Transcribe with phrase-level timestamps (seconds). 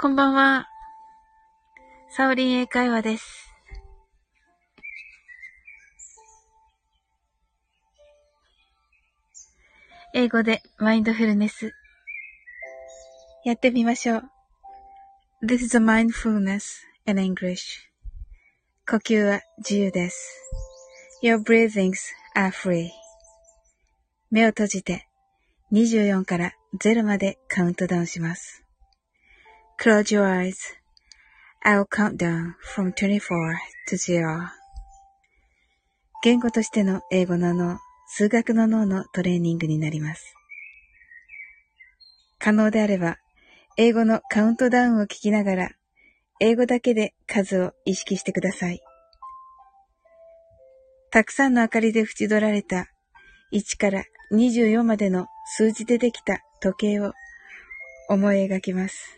[0.00, 0.68] こんばんは。
[2.08, 3.52] サオリン英会話です。
[10.14, 11.72] 英語でマインドフルネス。
[13.44, 14.22] やってみましょう。
[15.44, 16.62] This is a mindfulness
[17.04, 17.58] in English.
[18.88, 20.48] 呼吸は自由です。
[21.24, 21.96] Your breathings
[22.36, 22.90] are free.
[24.30, 25.08] 目を閉じて
[25.72, 28.67] 24から0までカウントダウンします。
[29.80, 30.58] Close your eyes.
[31.64, 33.20] I'll count down from 24
[33.86, 34.50] to 0.
[36.20, 37.78] 言語としての英語の脳、
[38.08, 40.34] 数学の脳のトレーニングになります。
[42.40, 43.18] 可能であれば、
[43.76, 45.70] 英語のカウントダウンを聞きながら、
[46.40, 48.80] 英語だけで数を意識してください。
[51.12, 52.88] たくさんの明かりで縁取られた
[53.52, 57.12] 1から24までの数字でできた時計を
[58.08, 59.17] 思い描きます。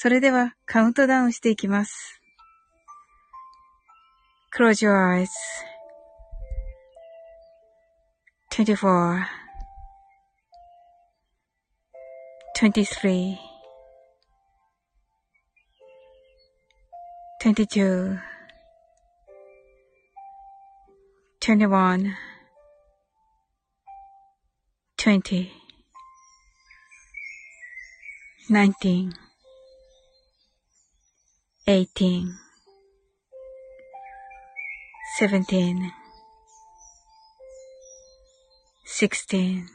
[0.00, 2.20] それではカウントダウンしていきます。
[4.56, 5.26] Close your eyes.
[8.52, 9.24] 24
[12.54, 13.38] 23
[17.42, 18.20] 22
[21.40, 22.14] 21
[24.96, 25.48] 20
[28.48, 29.27] 19
[31.68, 32.34] eighteen,
[35.18, 35.92] seventeen,
[38.86, 39.68] sixteen,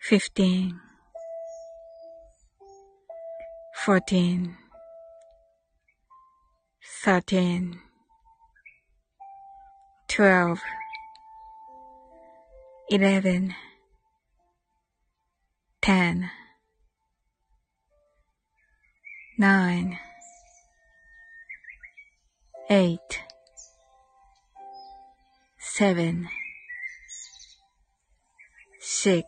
[0.00, 0.80] fifteen,
[3.84, 4.56] fourteen,
[7.04, 7.78] thirteen,
[10.08, 10.58] twelve,
[12.90, 13.54] eleven,
[15.80, 16.28] ten.
[19.42, 19.98] 9
[22.70, 22.98] 8
[25.58, 26.26] 7
[28.80, 29.24] 6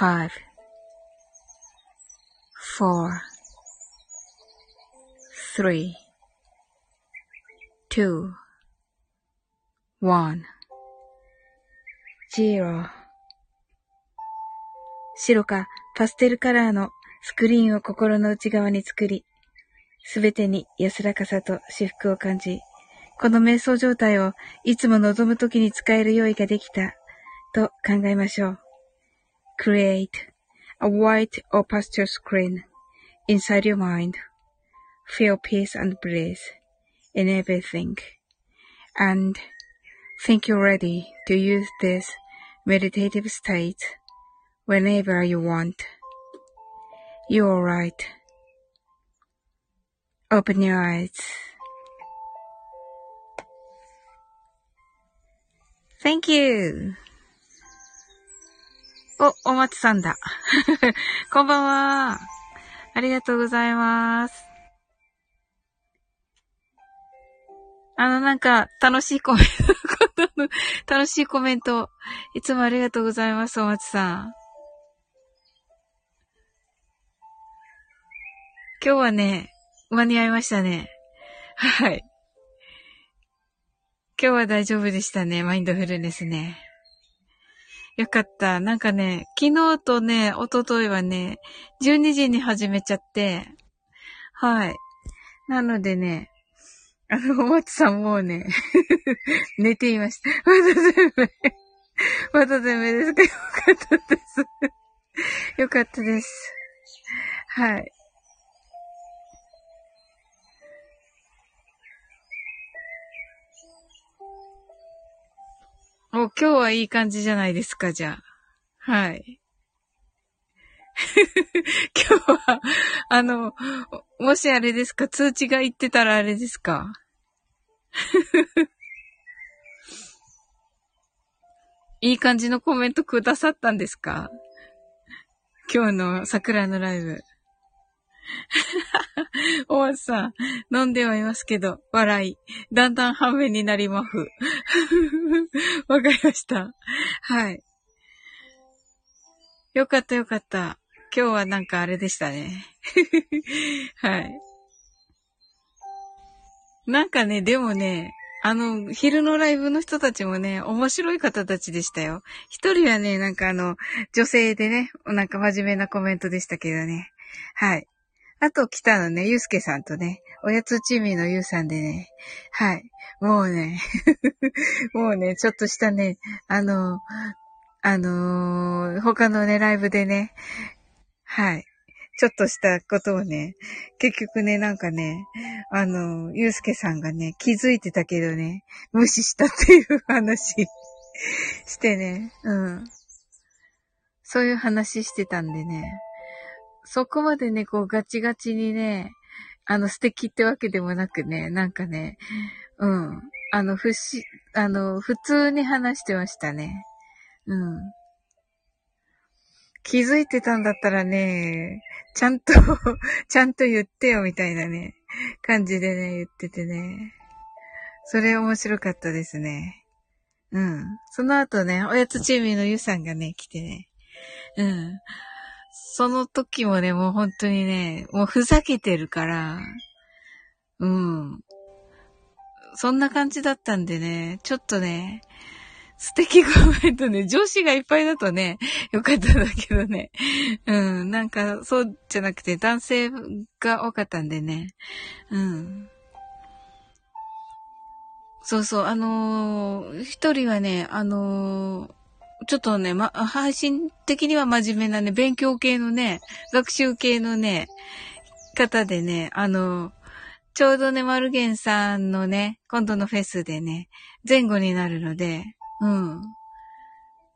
[0.00, 0.30] 5
[2.80, 3.20] 4
[5.56, 5.92] 3
[7.88, 8.32] 2
[10.02, 10.42] 1
[12.36, 12.90] 0
[15.16, 16.90] 白かパステルカラーの
[17.26, 19.24] スクリーンを心の内側に作り、
[20.04, 22.60] すべてに安らかさと至福を感じ、
[23.18, 26.94] この瞑想状態をいつも望むときに使える用意ができた
[27.54, 28.58] と考えましょう。
[29.58, 30.08] Create
[30.80, 32.62] a white or pastel screen
[33.26, 34.16] inside your mind.
[35.08, 36.40] Feel peace and bliss
[37.14, 37.94] in everything.
[38.98, 39.40] And
[40.26, 42.12] think you're ready to use this
[42.66, 43.78] meditative state
[44.66, 45.76] whenever you want.
[47.30, 47.94] You're right.
[50.30, 51.12] Open your eyes.
[56.02, 56.94] Thank you.
[59.18, 60.16] お、お松さんだ。
[61.32, 62.18] こんばんは。
[62.94, 64.44] ありがとうございます。
[67.96, 69.44] あの、なんか、楽しいコメン
[70.26, 70.52] ト、
[70.92, 71.90] 楽しいコメント、
[72.34, 74.43] いつもありがとうございます、お松さん。
[78.86, 79.50] 今日はね、
[79.88, 80.90] 間に合いましたね。
[81.56, 82.04] はい。
[84.20, 85.42] 今日は大丈夫でしたね。
[85.42, 86.58] マインドフルネスね。
[87.96, 88.60] よかった。
[88.60, 91.38] なんかね、昨日とね、おとといはね、
[91.82, 93.46] 12時に始めちゃって、
[94.34, 94.74] はい。
[95.48, 96.30] なのでね、
[97.08, 98.44] あの、お松さんもうね、
[99.56, 100.28] 寝ていました。
[100.44, 101.30] まだ全部、
[102.34, 105.60] まだ全部ですかよかったです。
[105.62, 106.52] よかったです。
[107.48, 107.93] はい。
[116.14, 118.20] もう今日はいい感じじゃないですか、じゃ
[118.86, 118.92] あ。
[118.92, 119.40] はい。
[122.08, 122.60] 今日は、
[123.08, 123.52] あの、
[124.20, 126.92] もしあれですか、通知が言ってたらあれですか？
[132.00, 134.30] いい感じのコメントくださったんですか？
[135.74, 137.18] 今日の桜のライブ。
[139.68, 140.34] おわさん、
[140.74, 142.38] 飲んではいますけど、笑い。
[142.72, 144.28] だんだん半面になりまふ。
[145.88, 146.74] わかりました。
[147.22, 147.62] はい。
[149.74, 150.78] よかったよかった。
[151.16, 152.66] 今日はなんかあれでしたね。
[153.96, 154.40] はい。
[156.86, 158.12] なんかね、でもね、
[158.42, 162.22] あの、昼のライブの人たちもね、面白い方たちでしたよ。
[162.50, 163.76] 一人はね、なんかあの、
[164.12, 167.10] 女性でね、なんか真面目なコメントでしたけどね。
[167.54, 167.86] はい。
[168.44, 172.10] あと来たのね、ゆうすけさんとね、おやつチーミのゆうさんでね。
[172.52, 172.82] はい。
[173.22, 173.80] もうね、
[174.92, 177.00] もうね、ちょっとしたね、あの、
[177.80, 180.34] あのー、他のね、ライブでね、
[181.24, 181.64] はい。
[182.18, 183.56] ちょっとしたことをね、
[183.98, 185.26] 結局ね、なんかね、
[185.70, 188.62] あの、ゆうすけさんがね、気づいてたけどね、
[188.92, 190.68] 無視したっていう話
[191.66, 192.84] してね、うん。
[194.22, 195.98] そういう話してたんでね、
[196.94, 199.10] そこまでね、こうガチガチにね、
[199.64, 202.18] あの素敵ってわけでもなくね、なんかね、
[202.78, 203.20] うん。
[203.50, 204.24] あの、ふし、
[204.54, 206.84] あの、普通に話してましたね。
[207.48, 207.80] うん。
[209.82, 211.82] 気づいてたんだったらね、
[212.14, 212.52] ちゃんと
[213.28, 214.94] ちゃんと言ってよみたいなね、
[215.42, 217.12] 感じでね、言っててね。
[218.04, 219.84] それ面白かったですね。
[220.52, 220.84] うん。
[221.10, 223.88] その後ね、おやつチームのゆさんがね、来てね。
[224.56, 225.00] うん。
[225.96, 229.60] その時もね、もう本当にね、もうふざけてるから、
[230.80, 231.40] うん。
[232.74, 235.22] そんな感じだったんでね、ちょっとね、
[235.96, 236.50] 素敵コ
[236.82, 238.58] メントね、女子がいっぱいだとね、
[238.90, 240.10] よかったんだけどね。
[240.66, 243.10] うん、なんか、そうじゃなくて男性
[243.60, 244.74] が多かったんでね。
[245.30, 245.88] うん。
[248.42, 252.03] そうそう、あのー、一人はね、あのー、
[252.46, 256.20] ちょっとね、ま、配信的には真面目なね、勉強系のね、
[256.52, 257.68] 学習系のね、
[258.54, 259.92] 方でね、あの、
[260.54, 263.88] ちょうどね、マルゲンさんのね、今度のフェスでね、
[264.28, 265.44] 前後になるので、
[265.80, 266.22] うん。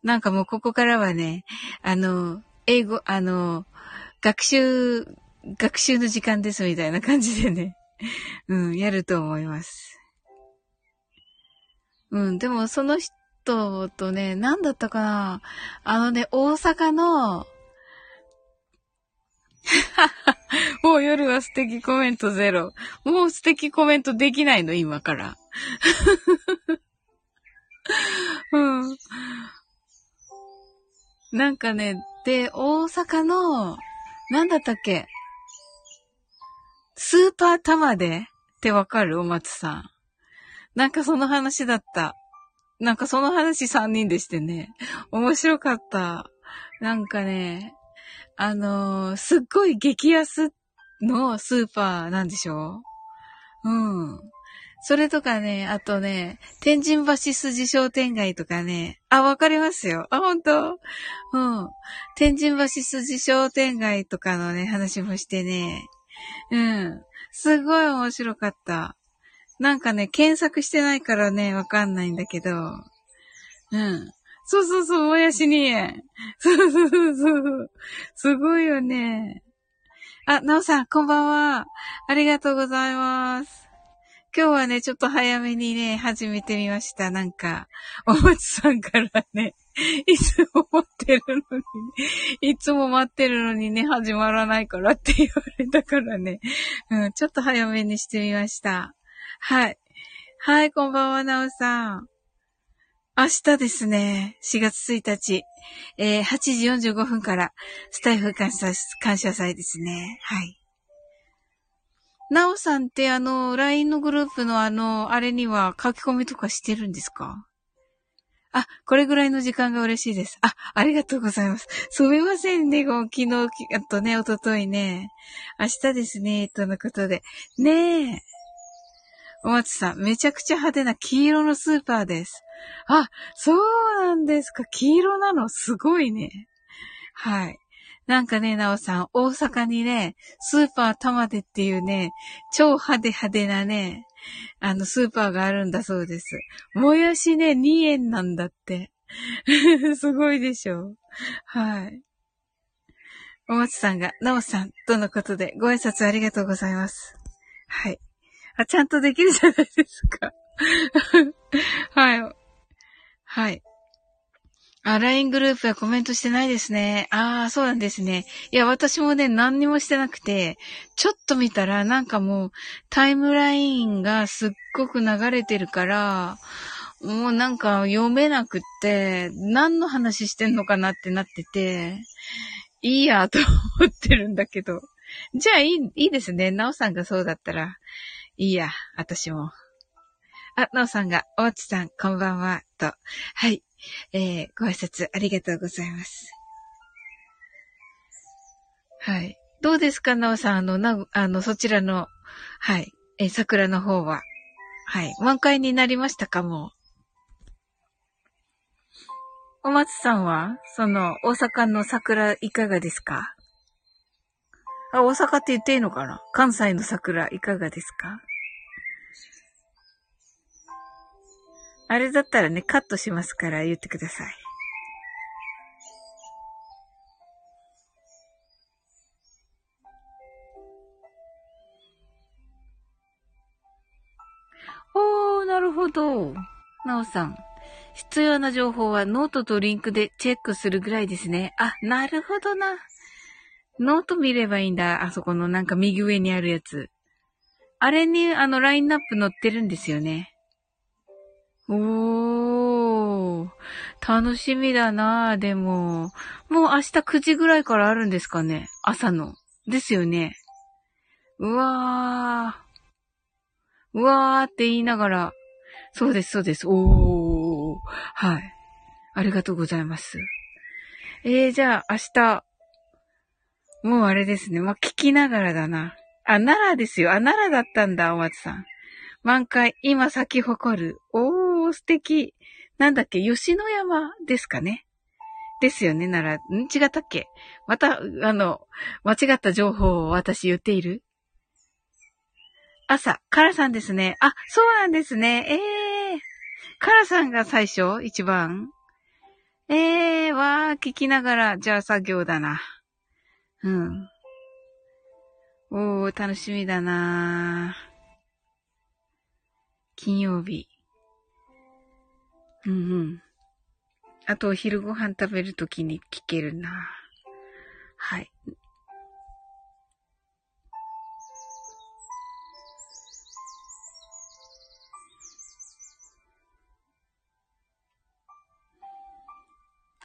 [0.02, 1.44] なんかもうここからはね、
[1.82, 3.66] あの、英語、あの、
[4.22, 5.04] 学習、
[5.58, 7.76] 学習の時間ですみたいな感じでね、
[8.48, 9.98] うん、やると思います。
[12.10, 13.12] うん、でもその人
[13.54, 15.42] とね、何だったかな
[15.84, 17.46] あのね、大阪の、
[20.82, 22.72] もう夜は素敵コメントゼロ。
[23.04, 25.36] もう素敵コメントできないの今から。
[28.52, 28.58] う
[28.92, 28.98] ん。
[31.32, 33.76] なんかね、で、大阪の、
[34.30, 35.06] なんだったっけ
[36.96, 39.20] スーパー玉でってわかる？
[39.20, 39.90] お松さん。
[40.74, 42.14] なんかその話だった。
[42.80, 44.70] なんかその話3人でしてね。
[45.10, 46.30] 面白かった。
[46.80, 47.74] なんかね、
[48.36, 50.52] あのー、すっごい激安
[51.02, 52.82] のスーパーなんでしょ？
[53.64, 54.20] うん。
[54.80, 60.06] それとかね、あとね、天神橋筋商店街とかね、あ、わかりますよ。
[60.10, 60.78] あ、ほんと
[61.32, 61.68] うん。
[62.14, 65.84] 天神橋筋商店街とかのね、話もしてね。
[66.52, 67.02] うん。
[67.32, 68.96] すごい面白かった。
[69.58, 72.50] なんかね、検索してないからね、わかんないんだけど。
[73.72, 74.10] うん。
[74.46, 75.72] そうそうそう、もやしに。
[76.38, 77.70] そうそうそうそう。
[78.14, 79.42] すごいよね。
[80.26, 81.66] あ、なおさん、こんばんは。
[82.08, 83.68] ありがとうございます。
[84.36, 87.10] 今日はね、ちょっと早めにね、始めてみました。
[87.10, 87.66] なんか、
[88.06, 89.54] お松さんからね、
[90.06, 91.64] いつも待ってるのに、
[92.50, 96.40] いつも待ってるのにね、始まらないからって言われたからね、
[96.90, 98.94] うん、ちょっと早めにしてみました。
[99.40, 99.78] はい。
[100.40, 102.08] はい、こんばんは、なおさん。
[103.16, 105.42] 明日ですね、4月1日、
[105.96, 106.38] えー、8
[106.80, 107.52] 時45分から、
[107.90, 110.18] スタイフ感謝、感謝祭ですね。
[110.22, 110.60] はい。
[112.30, 117.46] なおさんってあの、LINE のグループのあの、あれには書き込みとかしてるんですか？
[118.52, 120.38] あ、これぐらいの時間が嬉しいです。
[120.42, 121.66] あ、ありがとうございます。
[121.90, 123.48] すみませんね、昨日、あ
[123.88, 125.08] とね、おとといね。
[125.58, 127.22] 明日ですね、とのことで。
[127.56, 128.22] ねえ。
[129.48, 132.44] お松さん、めちゃくちゃ派手な黄色のスーパーです。
[132.86, 133.58] あ、そう
[133.98, 134.66] なんですか。
[134.66, 136.48] 黄色なのすごいね。
[137.14, 137.58] はい。
[138.06, 142.10] なんかね、なおさん、大阪にね、スーパー玉でっていうね、
[142.52, 144.04] 超派手派手なね、
[144.60, 146.38] あの、スーパーがあるんだそうです。
[146.74, 148.90] もやしね、2円なんだって。
[149.96, 150.94] すごいでしょ。
[151.46, 152.02] はい。
[153.48, 157.16] お松さんが、なおさん、とのことで、ご挨拶ありがとうございます。
[157.68, 157.98] はい。
[158.58, 160.32] あ、ちゃんとできるじゃないですか。
[161.94, 162.34] はい。
[163.24, 163.62] はい。
[164.82, 167.06] あ、LINE グループはコメントしてないですね。
[167.10, 168.26] ああ、そうなんですね。
[168.50, 170.58] いや、私もね、何にもしてなくて、
[170.96, 172.52] ちょっと見たら、なんかもう、
[172.90, 176.38] タイムラインがすっごく流れてるから、
[177.00, 182.00] もうなんか読めなくって、何の話してんのかなってなってて、
[182.82, 184.80] いいやと思ってるんだけど。
[185.34, 186.50] じゃあいい、いいですね。
[186.50, 187.76] なおさんがそうだったら、
[188.40, 189.50] いいや、私も。
[190.54, 192.92] あ、なおさんが、おつさん、こんばんは、と。
[193.34, 193.64] はい。
[194.12, 196.30] えー、ご挨拶ありがとうございます。
[199.00, 199.36] はい。
[199.60, 202.06] どうですか、なおさん、あの、な、あの、そちらの、
[202.60, 204.22] はい、えー、桜の方は。
[204.86, 205.12] はい。
[205.20, 206.70] 満開になりましたか、も
[209.64, 209.68] う？
[209.68, 213.34] お松さんは、その、大阪の桜いかがですか？
[214.92, 216.22] あ、大阪って言っていいのかな？
[216.32, 218.20] 関西の桜いかがですか？
[221.88, 224.34] あれだったらね、カットしますから言ってください。
[234.94, 236.34] おー、なるほど。
[236.84, 237.36] なおさん。
[237.94, 241.54] 必要な情報はノートとリンクでチェックするぐらいですね。
[241.58, 242.76] あ、なるほどな。
[243.80, 245.02] ノート見ればいいんだ。
[245.02, 246.90] あそこのなんか右上にあるやつ。
[247.78, 250.34] あれにあのラインナップ載ってるんですよね。
[251.68, 253.48] おー。
[254.06, 256.10] 楽しみだなでも。
[256.48, 259.34] もう明日9時ぐらいからあるんですかね朝の。
[259.66, 260.36] ですよね。
[261.38, 263.98] うわー。
[263.98, 265.32] うわーって言いながら。
[265.92, 266.66] そうです、そうです。
[266.66, 267.76] おー。
[268.14, 268.54] はい。
[269.14, 270.18] ありがとうございます。
[271.24, 272.44] えー、じゃあ明日。
[273.82, 274.60] もうあれですね。
[274.60, 275.96] まあ、聞きながらだな。
[276.24, 277.10] あ、奈良ですよ。
[277.10, 278.64] あ、奈良だったんだ、お松さん。
[279.22, 280.98] 満開、今咲き誇る。
[281.12, 282.34] おー、素敵。
[282.78, 284.86] なんだっけ、吉野山ですかね？
[285.60, 286.38] ですよね、なら、ん？
[286.72, 287.26] 違ったっけ？
[287.66, 288.60] また、あの、
[289.02, 291.02] 間違った情報を私言っている？
[292.86, 294.16] 朝、カラさんですね。
[294.20, 295.44] あ、そうなんですね。
[295.48, 295.54] え
[296.12, 296.18] えー。
[296.78, 298.02] カラさんが最初？
[298.04, 298.70] 一番？
[299.68, 302.60] ええー、わー、聞きながら、じゃあ作業だな。
[303.62, 304.08] うん。
[305.70, 307.88] おー、楽しみだなー。
[309.96, 310.68] 金曜日。
[312.68, 313.22] うんうん。
[314.26, 316.68] あと、お昼ご飯食べるときに聞けるな。
[317.96, 318.30] はい。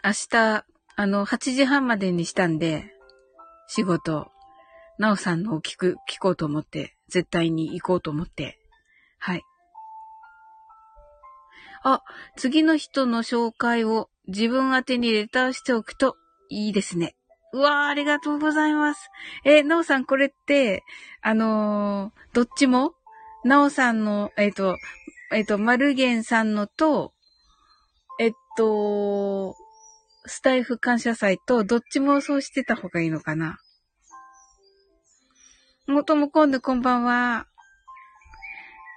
[0.05, 0.65] 明日、
[0.96, 2.86] あの、8時半までにしたんで、
[3.67, 4.32] 仕事、
[4.98, 8.58] なおさんのを聞く、聞こうと思って、絶対に行こうと思って、
[9.20, 9.43] はい。
[11.83, 12.01] あ、
[12.37, 16.15] 次の人の紹介を自分宛てにレターしておくと
[16.49, 17.15] いいですね。
[17.51, 19.09] うわー、ありがとうございます。
[19.43, 20.83] え、なおさん、これって、
[21.21, 22.93] あのー、どっちも？
[23.43, 24.77] なおさんの、えっ、ー、と、
[25.31, 27.13] えっ、と、マルゲンさんのと、
[28.19, 29.55] えっと、
[30.25, 33.59] スタイフ感謝祭と、どっちもそうしてた方がいいのかな
[35.87, 37.47] もとも今度こんばんは。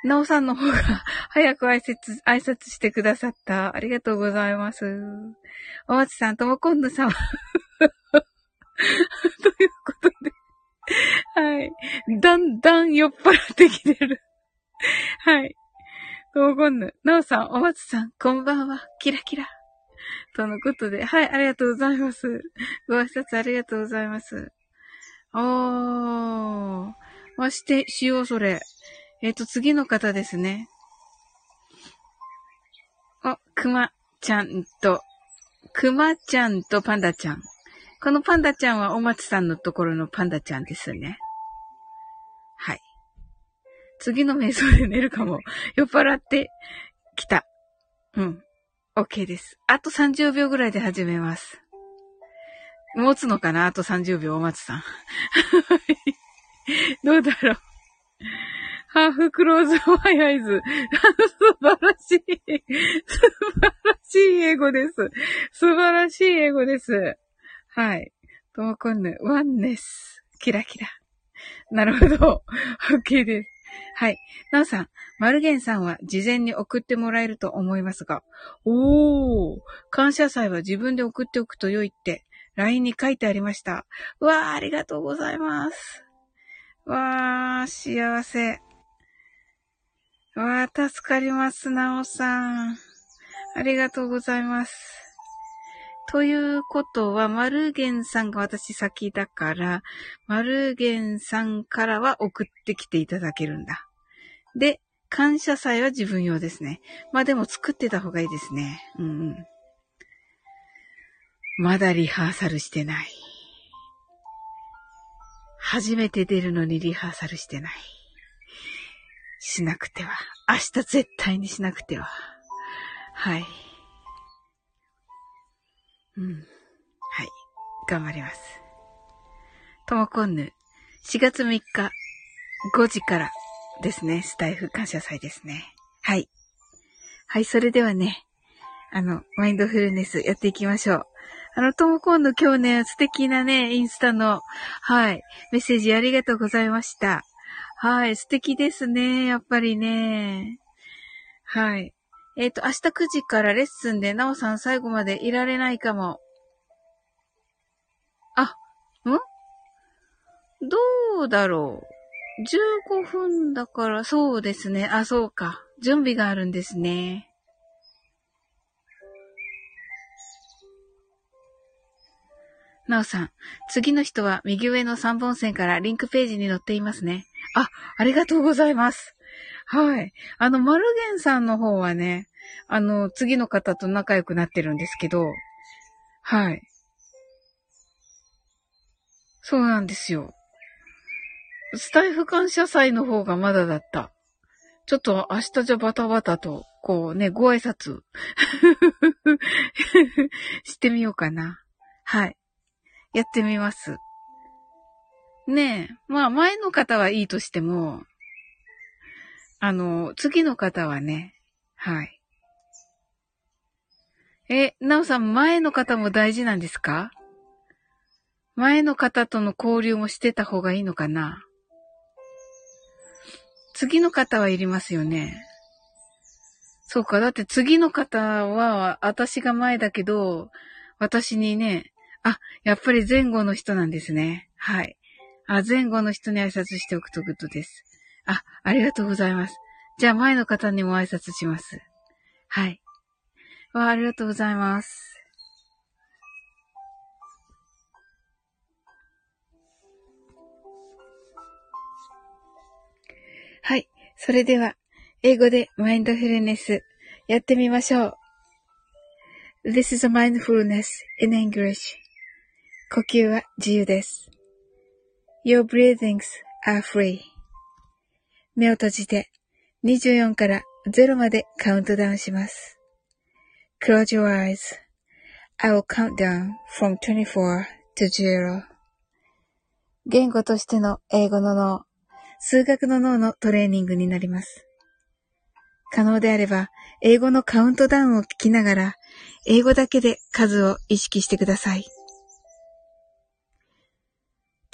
[0.07, 0.73] なおさんの方が
[1.31, 3.75] 早く挨拶、挨拶してくださった。
[3.75, 4.87] ありがとうございます。
[5.89, 7.11] お松さん、ともこんぬさん。
[7.11, 7.21] とい
[8.21, 8.23] う
[9.85, 10.33] ことで
[11.35, 11.73] はい。
[12.21, 14.21] だんだん酔っ払ってきてる
[15.21, 15.57] はい。
[16.33, 16.95] ともこんぬ。
[17.03, 18.87] なおさん、お松さん、こんばんは。
[19.01, 19.49] キラキラ。
[20.37, 22.43] とのことで、はい、ありがとうございます。
[22.89, 24.53] ご挨拶ありがとうございます。
[25.35, 26.93] おー。
[27.37, 28.61] まして、しよう、それ。
[29.26, 30.68] えっ、ー、と、次の方ですね。
[33.25, 33.90] お、くま
[34.21, 35.00] ちゃんと、
[35.73, 37.42] くまちゃんとパンダちゃん。
[38.00, 41.18] このパンダちゃんはお松さんのところのパンダちゃんですね。
[42.56, 42.80] はい。
[43.99, 45.40] 次の瞑想で寝るかも。
[45.75, 46.49] 酔っ払って
[47.16, 47.45] きた。
[48.14, 48.45] うん。
[48.95, 49.59] OK です。
[49.66, 51.61] あと30秒ぐらいで始めます。
[52.95, 53.66] 持つのかな？
[53.66, 54.85] あと30秒お松さん。
[57.02, 57.56] どうだろう？
[58.97, 60.62] ハーフクローズマイアイズ。
[61.38, 62.65] 素晴らしい。
[63.07, 63.21] 素
[63.61, 65.11] 晴らしい英語です。
[65.53, 67.19] 素晴らしい英語です。
[67.75, 68.15] はい。
[68.55, 70.25] ともこんぬ、ワンネス。
[70.41, 70.88] キラキラ。
[71.71, 72.43] なるほど。
[72.91, 73.49] OK です。
[73.97, 74.17] はい。
[74.50, 74.88] なおさん、
[75.19, 78.23] マルゲンさんは事前に送ってもらえると思いますが、
[78.65, 79.61] おー、
[79.91, 82.25] 感謝祭は自分で送っておくと良いって、
[82.55, 83.85] LINE に書いてありました。
[84.21, 86.03] わー、ありがとうございます。
[86.87, 88.66] わー、幸せ。
[90.37, 92.76] わあ、助かります、なおさん。
[93.55, 94.75] ありがとうございます。
[96.11, 99.83] ということは、マルゲンさんが私先だから、
[100.26, 103.88] マルゲンさんからは送ってきていただけるんだ。
[104.55, 106.81] で、感謝祭は自分用ですね。
[107.14, 108.83] まあでも作ってた方がいいですね。
[108.99, 109.37] うんうん。
[111.59, 113.07] まだリハーサルしてない。
[115.59, 117.96] 初めて出るのにリハーサルしてない。
[119.49, 120.11] しなくては。
[120.49, 122.09] 明日絶対にしなくては。
[123.15, 123.45] はい。
[126.17, 126.35] うん。
[126.35, 127.29] はい。
[127.88, 128.41] 頑張ります。
[129.87, 130.53] ともこんぬ、
[131.07, 131.62] 4月3日、
[132.75, 133.31] 5時から
[133.83, 134.23] ですね。
[134.23, 135.73] スタイフ感謝祭ですね。
[136.03, 136.29] はい。
[137.29, 138.26] はい、それではね、
[138.91, 141.07] あの、マインドフルネスやっていきましょう。
[141.55, 144.41] あの、ともこんぬ今日ね、素敵なね、インスタの、
[144.83, 145.23] はい、
[145.53, 147.23] メッセージありがとうございました。
[147.78, 150.59] はい、素敵ですね、やっぱりね。
[151.45, 151.92] はい。
[152.38, 156.18] えっ、ー、と、明日9時からレッスンで、なおさん最後までいられないかも。
[158.35, 158.54] あ、
[159.04, 159.12] ん？
[160.66, 160.76] ど
[161.25, 162.42] うだろう。
[162.99, 164.87] 15分だから、そうですね。
[164.87, 165.62] あ、そうか。
[165.83, 167.30] 準備があるんですね。
[172.88, 173.30] なおさん、
[173.68, 177.26] 次の人は右上の3本線からリンクページに載っていますね。
[177.55, 179.17] あ、ありがとうございます。
[179.67, 180.12] はい。
[180.38, 182.29] あの、マルゲンさんの方はね、
[182.69, 185.26] あの、次の方と仲良くなってるんですけど、
[186.23, 186.62] はい。
[189.43, 190.35] そうなんですよ。
[191.75, 194.11] スタイフ感謝祭の方がまだだった。
[194.87, 198.00] ちょっと明日じゃバタバタと、こうね、ご挨拶
[200.65, 201.61] してみようかな。
[202.05, 202.37] はい。
[203.12, 203.97] やってみます。
[205.47, 205.95] ねえ。
[206.09, 208.02] まあ、前の方はいいとしても、
[209.61, 211.35] あの、次の方はね、
[211.76, 212.21] はい。
[214.49, 217.11] え、なおさん、前の方も大事なんですか？
[218.54, 221.43] 前の方との交流もしてた方がいいのかな？
[223.75, 225.45] 次の方はいりますよね。
[226.89, 227.21] そうか。
[227.21, 230.50] だって次の方は、私が前だけど、
[230.99, 234.49] 私にね、あ、やっぱり前後の人なんですね。
[234.56, 234.97] はい。
[235.49, 237.85] あ、前後の人に挨拶しておくとグッドです。
[238.26, 239.56] あ、ありがとうございます。
[239.99, 241.80] じゃあ前の方にも挨拶します。
[242.49, 242.80] はい。
[243.73, 245.17] わあ、ありがとうございます。
[253.63, 253.89] はい。
[254.17, 254.76] それでは、
[255.23, 256.85] 英語でマインドフルネス
[257.28, 258.17] やってみましょ
[259.65, 259.71] う。
[259.71, 260.85] This is a mindfulness
[261.21, 261.97] in English.
[262.93, 264.30] 呼吸は自由です。
[265.47, 266.25] Your breathings
[266.67, 267.21] are free.
[268.56, 269.30] 目を閉じて
[269.85, 272.80] 24から0までカウントダウンします。
[273.80, 274.59] Close your eyes.
[275.59, 277.65] I will count down from 24
[277.97, 278.63] to 0.
[280.06, 281.85] 言語としての英語の脳、
[282.41, 284.67] 数学の脳のトレーニングになります。
[285.93, 286.71] 可能であれば、
[287.02, 288.95] 英語のカウントダウンを聞きながら、
[289.47, 291.85] 英語だけで数を意識してください。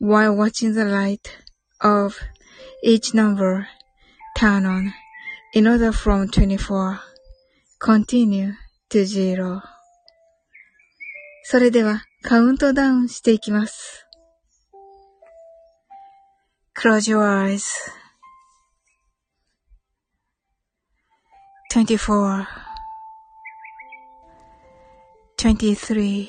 [0.00, 1.38] while watching the light
[1.80, 2.18] of
[2.82, 3.68] each number
[4.36, 4.92] turn on
[5.54, 7.00] in order from 24
[7.78, 8.52] continue
[8.90, 9.62] to zero
[11.44, 14.04] それではカウントダウンしていきます。
[16.76, 17.62] Close your eyes.
[21.72, 22.46] 24
[25.38, 26.28] 23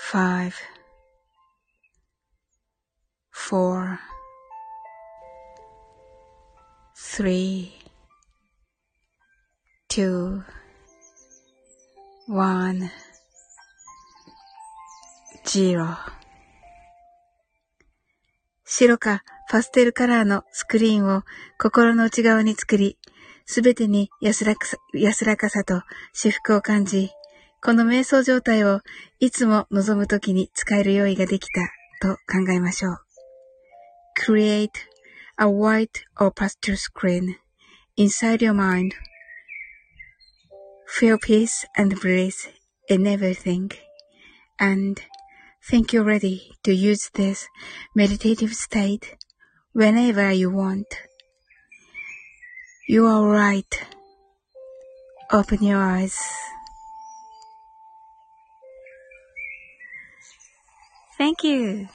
[0.00, 0.54] five,
[3.30, 3.98] four,
[6.96, 7.72] three,
[9.88, 10.42] two,
[12.26, 12.90] one,
[15.46, 15.96] zero.
[18.64, 21.22] 白かパステルカラーのスクリーンを
[21.58, 22.98] 心の内側に作り、
[23.46, 25.82] すべてに安らかさ安らかさと
[26.12, 27.10] 至福を感じ、
[27.61, 28.81] この瞑想状態を
[29.19, 31.61] いつも望むときに使える用意ができた
[32.01, 32.97] と考えましょう。
[34.19, 34.69] Create
[35.37, 37.35] a white or pastel screen
[37.97, 38.93] inside your mind.
[40.87, 42.49] Feel peace and bliss
[42.87, 43.69] in everything.
[44.59, 45.01] And
[45.67, 47.47] think you're ready to use this
[47.95, 49.17] meditative state
[49.73, 50.85] whenever you want.
[52.87, 53.87] You are right.
[55.31, 56.15] Open your eyes.
[61.20, 61.86] Thank you.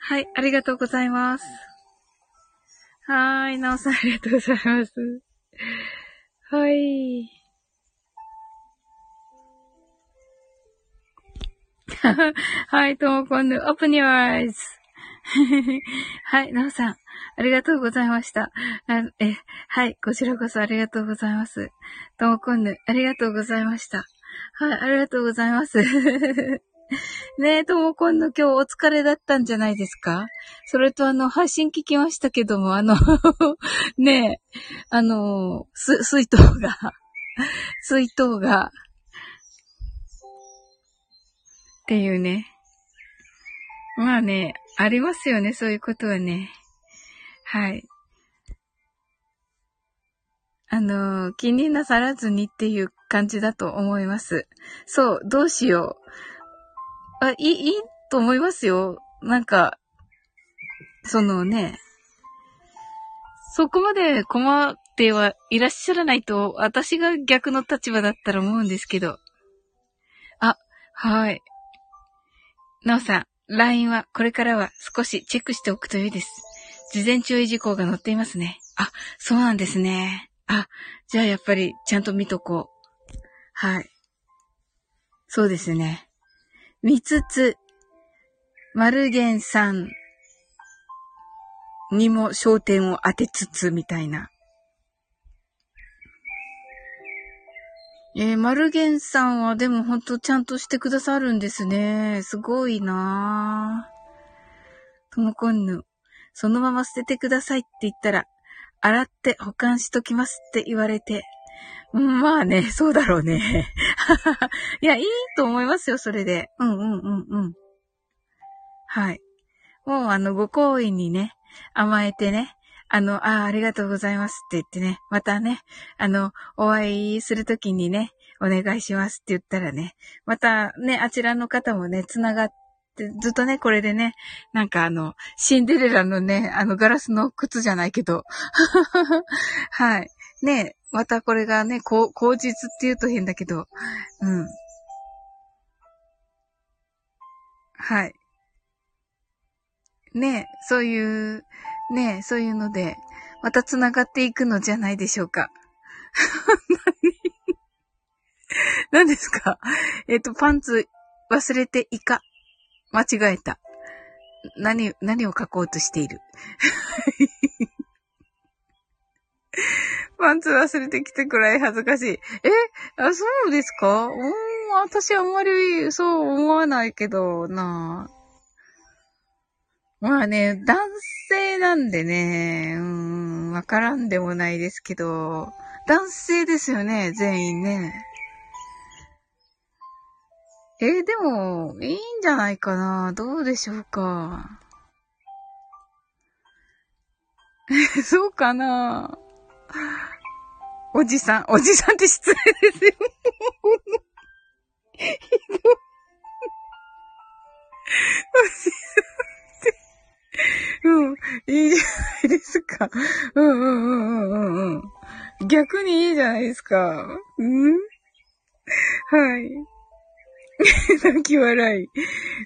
[0.00, 1.44] はい、ありがとうございます。
[3.06, 4.92] はーい、なおさんありがとうございます。
[6.50, 7.30] はい。
[12.66, 14.54] はい、ともこんぬ、open your eyes.
[16.24, 16.96] はい、なおさん、
[17.36, 18.50] ありがとうございました。
[19.20, 19.36] え、
[19.68, 21.70] はい、こちらこそありがとうございます。
[22.18, 24.04] ともこんぬ、ありがとうございました。
[24.56, 25.78] はい、ありがとうございます。
[27.38, 30.28] ねえ、ともこんの今日お疲れだったんじゃないですか？
[30.66, 32.94] それとあの、配信聞きましたけども、あの、
[33.98, 34.58] ねえ、
[34.90, 36.70] あの、す、水筒が、
[37.82, 38.70] 水筒が、っ
[41.88, 42.46] ていうね。
[43.96, 46.48] まあね、ありますよね、そういうことはね。
[47.44, 47.84] はい。
[50.68, 54.46] あの、気になさらずにっていう感じだと思います。
[54.86, 55.98] そう、どうしよ
[57.20, 57.24] う。
[57.24, 57.72] あ、いい、いい
[58.10, 58.98] と思いますよ。
[59.22, 59.78] なんか、
[61.04, 61.78] そのね、
[63.56, 69.18] そこまで困ってはいらっしゃらないと、私が逆の立場だったら思うんですけど。
[70.40, 70.56] あ、
[70.94, 71.40] はい。
[72.84, 76.42] なおさん、LINE はこれからは少しチェックしておくといいです。
[76.92, 78.58] 事前注意事項が載っていますね。
[78.76, 80.30] あ、そうなんですね。
[80.46, 80.66] あ、
[81.08, 82.73] じゃあやっぱりちゃんと見とこう。
[83.54, 83.90] はい。
[85.28, 86.08] そうですね。
[86.82, 87.56] 見つつ、
[88.74, 89.88] マルゲンさん
[91.92, 94.28] にも焦点を当てつつ、みたいな。
[98.16, 102.22] えー、マルゲンさんはでもほんとちゃんとしてくださるんですね。
[102.22, 105.14] すごいなぁ。
[105.14, 105.84] ともこんぬ。
[106.32, 108.26] そのまま捨ててくださいって言ったら、
[108.80, 111.22] 洗って保管しときますって言われて。
[111.92, 113.72] まあね、そうだろうね。
[114.80, 115.04] いや、いい
[115.36, 116.50] と思いますよ、それで。
[116.58, 117.52] うんうんうんうん。
[118.88, 119.20] はい。
[119.86, 121.32] もうあの、ご好意にね、
[121.72, 122.56] 甘えてね、
[122.88, 125.60] あの、ああ、ありがとうございますって言ってね、またね、
[125.98, 129.94] あの、お会いするときにね、お願いしますって言ったらね、
[130.26, 132.48] またね、あちらの方もね、つながっ
[132.96, 134.14] て、ずっとね、これでね、
[134.52, 138.22] なんかあの、シンデレラのね、あの、ガラスの靴じゃないけど、
[139.72, 140.08] はい。
[140.44, 143.66] ね、またこれがね、こう、口実って言うと変だけど、
[144.20, 144.46] うん。
[147.76, 148.14] はい。
[150.14, 151.44] ねそういう、
[151.92, 152.96] ねそういうので、
[153.42, 155.50] また繋がっていくのじゃないでしょうか。
[158.92, 159.58] 何ですか？
[160.08, 160.86] えっ、と、パンツ
[161.30, 162.22] 忘れてイカ。
[162.92, 163.58] 間違えた。
[164.56, 166.20] 何、何を書こうとしている？
[170.24, 172.08] パンツ忘れてきたくらい恥ずかしい。
[172.12, 172.18] え？
[172.96, 174.06] あ、そうですか？
[174.06, 174.32] うん、
[174.82, 178.08] 私あんまりそう思わないけどな。
[180.00, 180.78] まあね、男
[181.28, 185.52] 性なんでね、うん、わからんでもないですけど、
[185.88, 188.06] 男性ですよね、全員ね。
[190.80, 193.12] えーでも、いいんじゃないかな？
[193.12, 194.58] どうでしょうか？
[198.02, 199.18] そうかな？
[200.96, 202.92] おじさん、おじさんって失礼ですよ。
[204.92, 205.74] ひどい。
[208.32, 209.74] おじさんって。
[210.84, 211.14] うん、
[211.48, 212.88] いいじゃないですか。
[213.34, 214.82] うんうんうんうんうん
[215.40, 215.48] うん。
[215.48, 217.08] 逆にいいじゃないですか。
[217.38, 217.72] うん
[219.10, 219.73] はい。
[221.02, 221.88] 泣き笑い。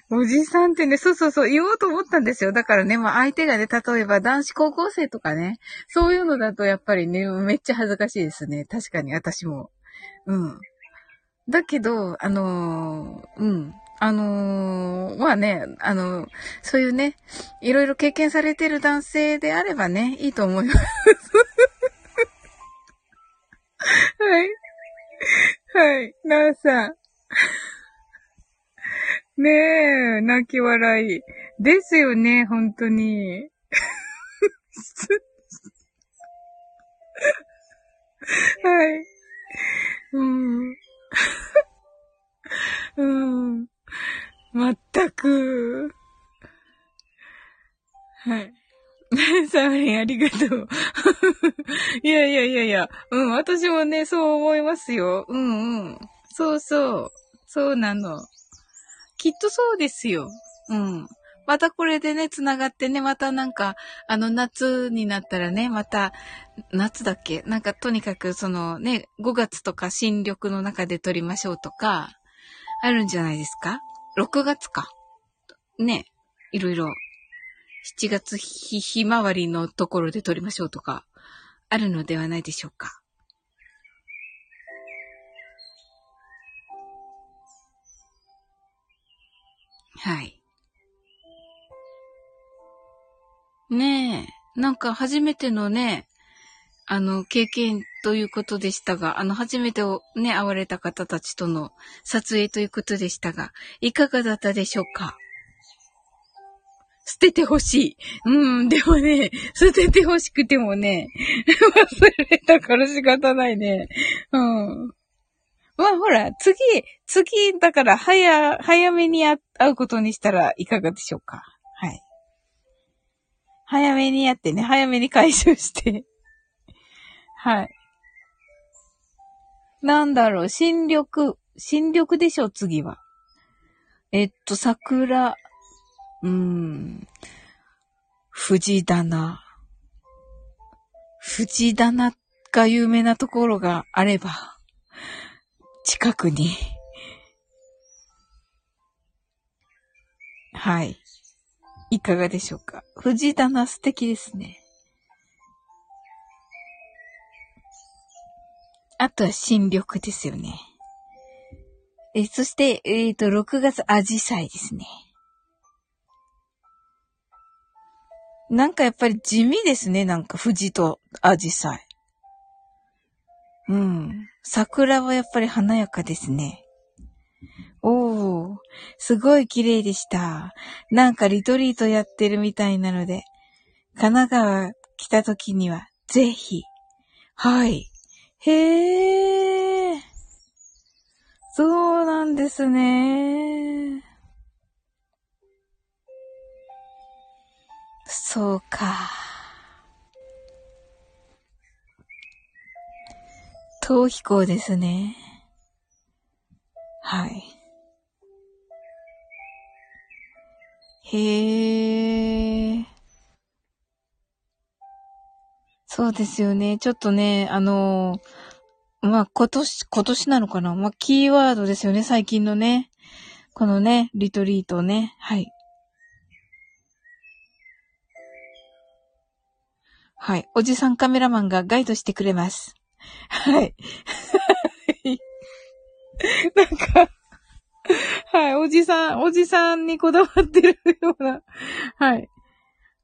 [0.09, 2.51] おじさんってね、そうそうそう、言おうと思ったんですよ。
[2.51, 8.65] だからね、まあ相手がね、例えば男子高校生とかね、そういうのだとやっぱりね、めっちゃ恥ずかしいですね。
[8.65, 9.69] 確かに、私も。
[10.25, 10.59] うん。
[11.47, 13.73] だけど、あのー、うん。
[14.01, 16.29] あのー、まあね、あのー、
[16.61, 17.15] そういうね、
[17.61, 20.77] いろいろ経験されてる男性であればね、いいと思います。
[24.19, 24.49] はい。
[25.73, 26.13] はい。
[26.23, 26.95] なおさん。
[29.39, 29.49] ね
[30.17, 31.21] え、泣き笑い。
[31.63, 33.47] ですよね、本当に。
[38.63, 39.05] はい。
[40.11, 40.75] うん。
[42.97, 43.05] う
[43.61, 43.67] ん。
[44.51, 45.89] まったく。
[48.23, 48.53] はい。
[49.49, 50.67] サーリンありがとう。
[52.03, 52.89] いやいやいやいや。
[53.09, 55.25] うん、私もね、そう思いますよ。
[55.29, 55.99] うんうん。
[56.25, 57.11] そうそう。
[57.47, 58.19] そうなの。
[59.19, 60.29] きっとそうですよ。
[60.69, 61.07] うん。
[61.45, 63.75] またこれでね、繋がってね、またなんか、
[64.07, 66.13] あの、夏になったらね、また、
[66.71, 67.41] 夏だっけ？
[67.47, 72.11] なんか、とにかく、そのね、5月とか新緑の中で撮りましょうとか、
[72.83, 73.79] あるんじゃないですか
[74.17, 74.89] ?6 月か。
[75.79, 76.05] ね、
[76.51, 76.93] いろいろ、
[77.99, 81.05] 7月日、日回りのところで撮りましょうとか、
[81.69, 83.01] あるのではないでしょうか？
[90.01, 90.41] はい。
[93.69, 96.07] ねえ、なんか初めてのね、
[96.87, 101.71] あの、経験ということでしたが、あの、初めてをね、会われた方たちとの
[102.03, 105.17] 撮影ということでしたが、いかがだったでしょうか？
[107.05, 107.97] 捨ててほしい。
[108.25, 111.07] うん、でもね、捨ててほしくてもね、
[111.99, 113.87] 忘れたから仕方ないね。
[114.31, 114.91] うん。
[115.79, 116.57] まあほら、次、
[117.07, 119.37] 次、だから早、早めに会
[119.69, 121.41] うことにしたらいかがでしょうか？
[121.75, 122.01] はい。
[123.65, 126.03] 早めにやってね、早めに回収して
[127.39, 127.69] はい。
[129.81, 131.07] なんだろう、新緑、
[131.55, 132.99] 新緑でしょ、次は。
[134.11, 135.37] えっと、桜、
[136.23, 137.07] うーん、
[138.29, 139.41] 藤棚。
[141.21, 142.13] 藤棚
[142.51, 144.58] が有名なところがあれば。
[145.83, 146.55] 近くに。
[150.53, 150.97] はい。
[151.91, 152.83] いかがでしょうか？
[152.95, 154.59] 藤棚素敵ですね。
[158.97, 160.59] あとは新緑ですよね。
[162.13, 164.85] え、そして、えっ、ー、と、6月アジサイですね。
[168.49, 170.05] なんかやっぱり地味ですね。
[170.05, 171.88] なんか藤とアジサイ。
[173.69, 174.27] うん。
[174.43, 176.65] 桜はやっぱり華やかですね。
[177.81, 178.57] おー、
[178.97, 180.53] すごい綺麗でした。
[180.91, 183.23] なんかリトリートやってるみたいなので、
[183.95, 186.63] 神奈川来た時には、ぜひ。
[187.35, 187.85] はい。
[188.39, 189.99] へー。
[191.53, 194.03] そうなんですね。
[198.07, 199.28] そうか。
[203.89, 205.15] 逃避行ですね。
[207.01, 207.43] はい。
[211.05, 212.85] へえ。
[215.87, 216.77] そうですよね。
[216.77, 218.19] ちょっとね、あの
[219.01, 220.75] まあ、今年、今年なのかな？
[220.75, 222.91] まあ、キーワードですよね、最近のね。
[223.55, 225.15] このね、リトリートね。
[225.17, 225.51] はい。
[230.15, 230.47] はい。
[230.53, 232.75] おじさんカメラマンがガイドしてくれます。
[233.29, 233.75] はい。
[236.55, 237.09] なんか、
[238.31, 241.41] はい、おじさん、おじさんにこだわってるような。
[241.97, 242.29] はい。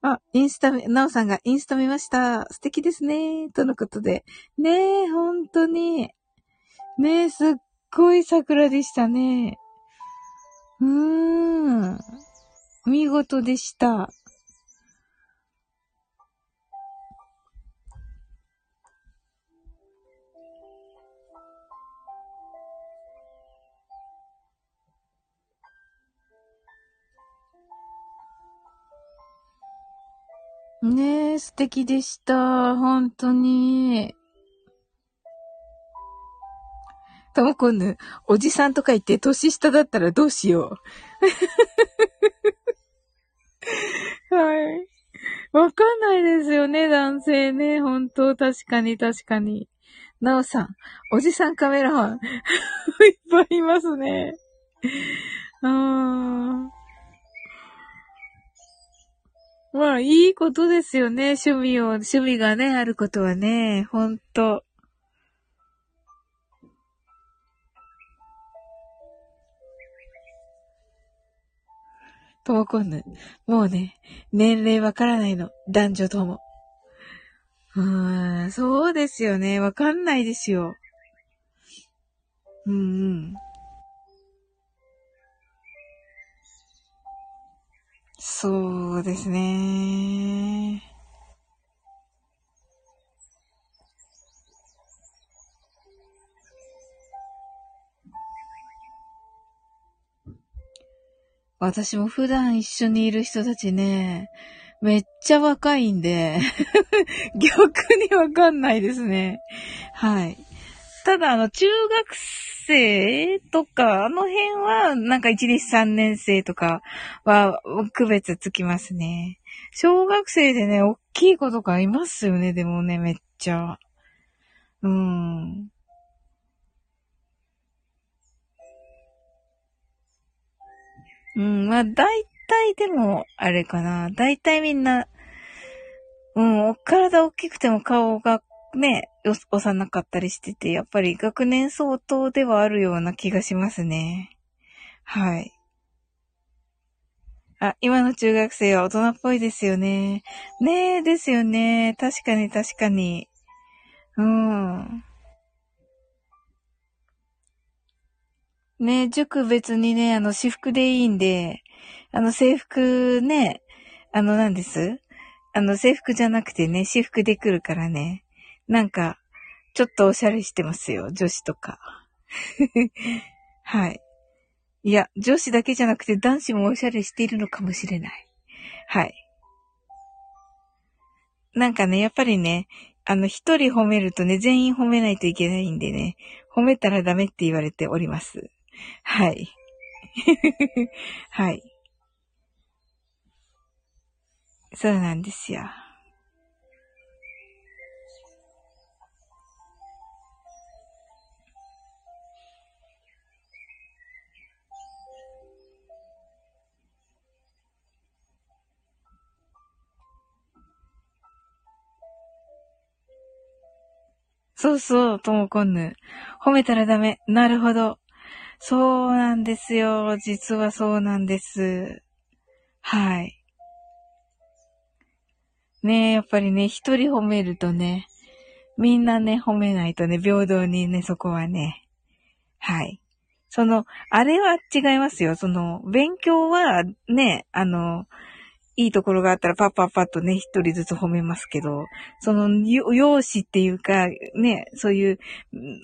[0.02, 2.46] あ、インスタ、なおさんがインスタ見ました。
[2.52, 3.50] 素敵ですね。
[3.54, 4.24] とのことで。
[4.58, 6.12] ねえ、本当に。
[7.00, 7.54] ねえ、すっ
[7.92, 9.58] ごい桜でしたね。
[10.80, 12.00] うーん。
[12.86, 14.10] 見事でした。
[30.86, 32.76] ねえ、素敵でした。
[32.76, 34.14] 本当に。
[37.34, 40.78] ともこぬ、おじさんとか言って年下だったらどうしよ
[44.32, 44.36] う。
[44.36, 44.88] はい。
[45.54, 47.82] わかんないですよね、男性ね。
[47.82, 49.68] 本当確かに確かに。
[50.22, 50.76] なおさん、
[51.12, 52.20] おじさんカメラマン。
[52.20, 52.22] いっ
[53.32, 54.36] ぱいいますね。
[55.64, 56.75] あー。
[59.76, 61.36] まあ、いいことですよね。
[61.46, 63.86] 趣味を、趣味がね、あることはね。
[63.92, 64.64] ほんと。
[72.46, 73.04] ともこんぬ。
[73.48, 74.00] もうね、
[74.32, 75.50] 年齢わからないの。
[75.68, 76.40] 男女とも。
[77.76, 79.60] うーん、そうですよね。
[79.60, 80.78] わかんないですよ。
[82.66, 82.80] うんう
[83.32, 83.45] ん。
[88.28, 90.82] そうですね。
[101.60, 104.32] 私も普段一緒にいる人たちね、
[104.82, 106.40] めっちゃ若いんで
[107.38, 109.40] 逆にわかんないですね。
[109.94, 110.36] はい。
[111.06, 112.16] ただ、あの、中学
[112.66, 116.82] 生とか、あの辺は、なんか1、2、3年生とか
[117.24, 117.62] は、
[117.94, 119.40] 区別つきますね。
[119.72, 123.78] 小学生でね、大きい子とかいますよね、でもね、めっちゃ。
[124.82, 125.70] うん。
[131.36, 131.94] うん、まあ、大
[132.48, 134.10] 体でも、あれかな。
[134.10, 135.06] 大体みんな、
[136.34, 138.42] うん、体大きくても顔が
[138.74, 144.38] ね、幼かったりしてて、やっぱり学年相当ではあるような気がしますね。
[145.04, 145.52] はい。
[147.60, 150.24] あ、今の中学生は大人っぽいですよね。
[150.60, 151.96] ねえ、ですよね。
[151.98, 153.30] 確かに確かに。
[154.18, 155.04] うん。
[158.78, 161.62] ね、塾別にね、あの、私服でいいんで、
[162.12, 163.62] あの、制服ね、
[164.12, 165.00] あの、何です？
[165.54, 168.25] あの、制服じゃなくてね、私服で来るからね。
[168.68, 169.20] なんか、
[169.74, 171.80] ちょっとおしゃれしてますよ、女子とか。
[173.64, 174.00] はい。
[174.84, 178.28] いや、女子だけじゃなくて男子もおしゃれしているのかもしれない。
[178.88, 179.14] はい。
[181.54, 182.68] なんかね、やっぱりね、
[183.06, 186.18] あの、一人褒めるとね、全員褒めないといけないんでね、
[186.56, 188.50] 褒めたらダメって言われております。
[189.04, 189.48] はい。
[191.30, 191.64] はい。
[194.74, 195.64] そうなんですよ。
[214.66, 215.96] そうそう、ともこんぬ。
[216.44, 217.20] 褒めたらダメ。
[217.28, 218.00] なるほど。
[218.58, 220.18] そうなんですよ。
[220.18, 222.02] 実はそうなんです。
[222.82, 223.44] はい。
[225.84, 228.08] ねえ、やっぱりね、一人褒めるとね、
[228.76, 231.84] みんなね、褒めないとね、平等にね、そこはね。
[232.58, 233.00] はい。
[233.50, 235.36] その、あれは違いますよ。
[235.36, 238.08] その、勉強はね、あの、
[238.78, 241.86] いいところがあったらパッパッパッとね、一人ずつ褒めますけど、
[242.20, 245.20] その、容姿っていうか、ね、そういう、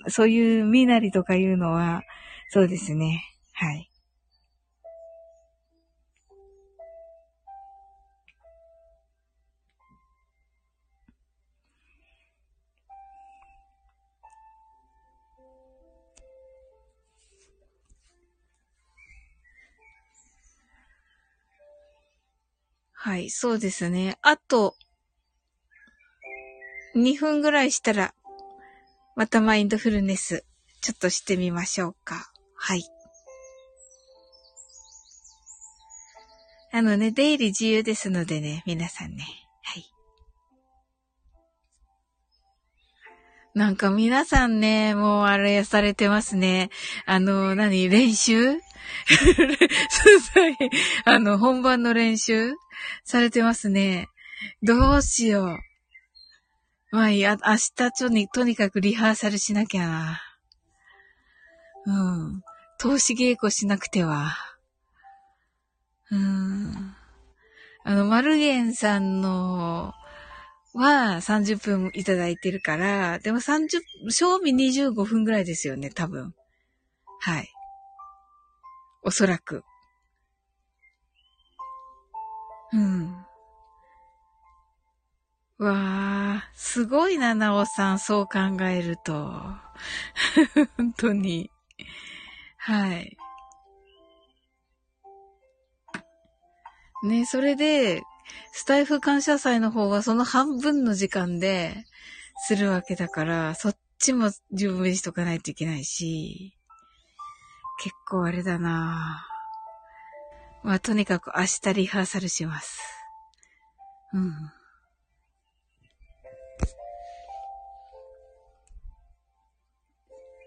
[0.08, 2.02] そういう身なりとかいうのは、
[2.50, 3.22] そうですね。
[3.54, 3.91] はい。
[23.04, 24.16] はい、そうですね。
[24.22, 24.76] あと、
[26.94, 28.14] 2分ぐらいしたら、
[29.16, 30.44] またマインドフルネス、
[30.82, 32.30] ちょっとしてみましょうか。
[32.54, 32.84] はい。
[36.70, 39.26] あのね、出入り自由ですのでね、皆さんね。
[39.64, 39.84] はい。
[43.54, 46.70] なんか皆さんね、もうあれされてますね。
[47.04, 48.54] あの、何練習？
[51.04, 52.54] あの、本番の練習？
[53.04, 54.08] されてますね。
[54.62, 55.58] どうしよう。
[56.92, 60.20] まあいいや、明日ちょに、とにかくリハーサルしなきゃな。
[61.86, 61.92] う
[62.36, 62.42] ん。
[62.78, 64.34] 投資稽古しなくては。
[66.10, 66.94] うん。
[67.84, 69.92] あの、マルゲンさんの、
[70.74, 76.34] は30分いただいてるから、でも30、賞味25分ぐらいですよね、多分。
[77.20, 77.48] はい。
[79.02, 79.64] おそらく。
[82.72, 83.26] うん。
[85.58, 85.74] わ
[86.38, 89.12] あ、すごいな、なおさん、そう考えると。
[90.76, 91.50] 本当に。
[92.56, 93.16] はい。
[97.04, 98.02] ね、それで、
[98.52, 101.86] スタイフ感謝祭の方はその半分の時間で
[102.46, 106.54] するわけだから、そっちも準備しとかないといけないし、
[107.82, 109.26] 結構あれだな
[110.62, 112.80] まあ、とにかく明日リハーサルします。
[114.12, 114.32] うん。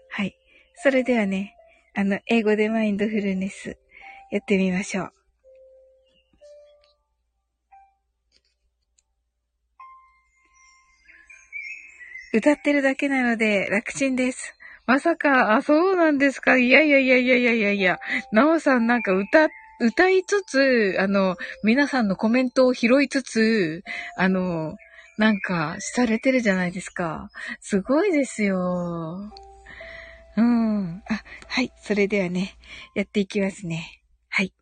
[0.08, 0.34] はい。
[0.76, 1.54] それではね、
[1.94, 3.76] あの、英語でマインドフルネス
[4.30, 5.15] やってみましょう。
[12.36, 14.52] 歌ってるだけなので楽ちんです。
[14.86, 16.58] まさか、あ、そうなんですか？
[16.58, 17.98] いやいやいやいやいやいやいや。
[18.30, 19.48] なおさんなんか歌、
[19.80, 23.82] 歌いつつ、あの、皆さんのコメントを拾いつつ、
[24.18, 24.76] あの、
[25.16, 27.30] なんか、されてるじゃないですか。
[27.60, 29.32] すごいですよ。
[30.36, 31.02] うん。
[31.08, 31.72] あ、はい。
[31.82, 32.58] それではね、
[32.94, 34.02] やっていきますね。
[34.28, 34.52] はい。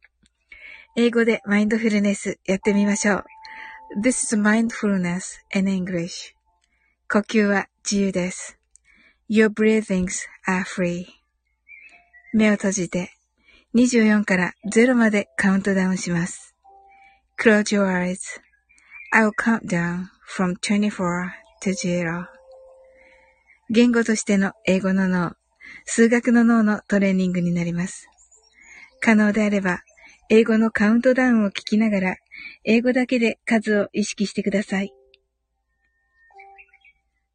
[0.97, 3.25] 英語でマインドフルネスやってみましょう。
[4.01, 6.35] This is mindfulness in English.
[7.15, 8.59] 呼吸は自由です。
[9.31, 11.05] Your breathings are free.
[12.33, 13.12] 目を閉じて
[13.77, 16.57] 24から0までカウントダウンします。
[17.41, 21.31] Close your eyes.I'll count down from 24
[21.62, 22.27] to 0.
[23.71, 25.35] 言語としての英語の脳、
[25.85, 28.09] 数学の脳のトレーニングになります。
[29.01, 29.85] 可能であれば、
[30.31, 32.17] 英語のカウントダウンを聞きながら、
[32.65, 34.93] 英語だけで数を意識してください。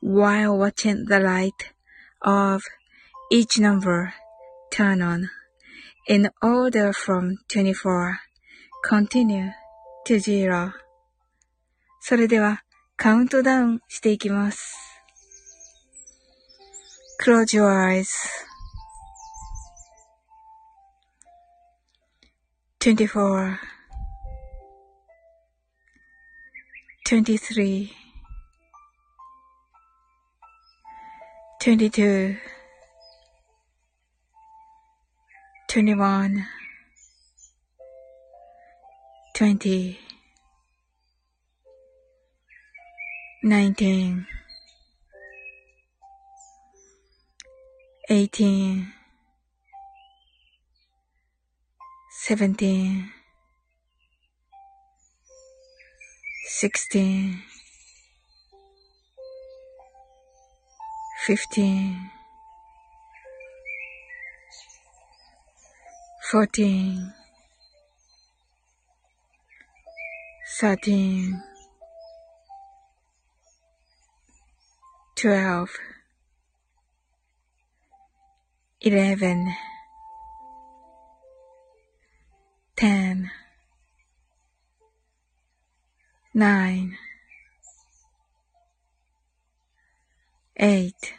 [0.00, 1.72] while watching the light
[2.22, 2.62] of
[3.30, 4.14] each number
[4.70, 5.30] turn on
[6.06, 8.18] in order from 24
[8.84, 9.50] continue
[10.04, 10.72] to zero
[12.00, 12.62] それでは
[12.96, 14.76] カウントダウンしていきます。
[17.24, 18.08] Close your eyes.
[22.80, 23.56] 24
[27.06, 27.97] 23
[31.59, 32.37] 22
[35.67, 36.47] 21
[39.33, 39.99] 20
[43.43, 44.25] 19
[48.09, 48.93] 18
[52.25, 53.11] 17
[56.47, 57.48] 16
[61.29, 62.09] 15
[66.31, 67.13] 14
[70.59, 71.43] 13
[75.15, 75.69] 12
[78.81, 79.55] 11
[82.75, 83.29] 10
[86.33, 86.97] 9
[90.59, 91.18] 8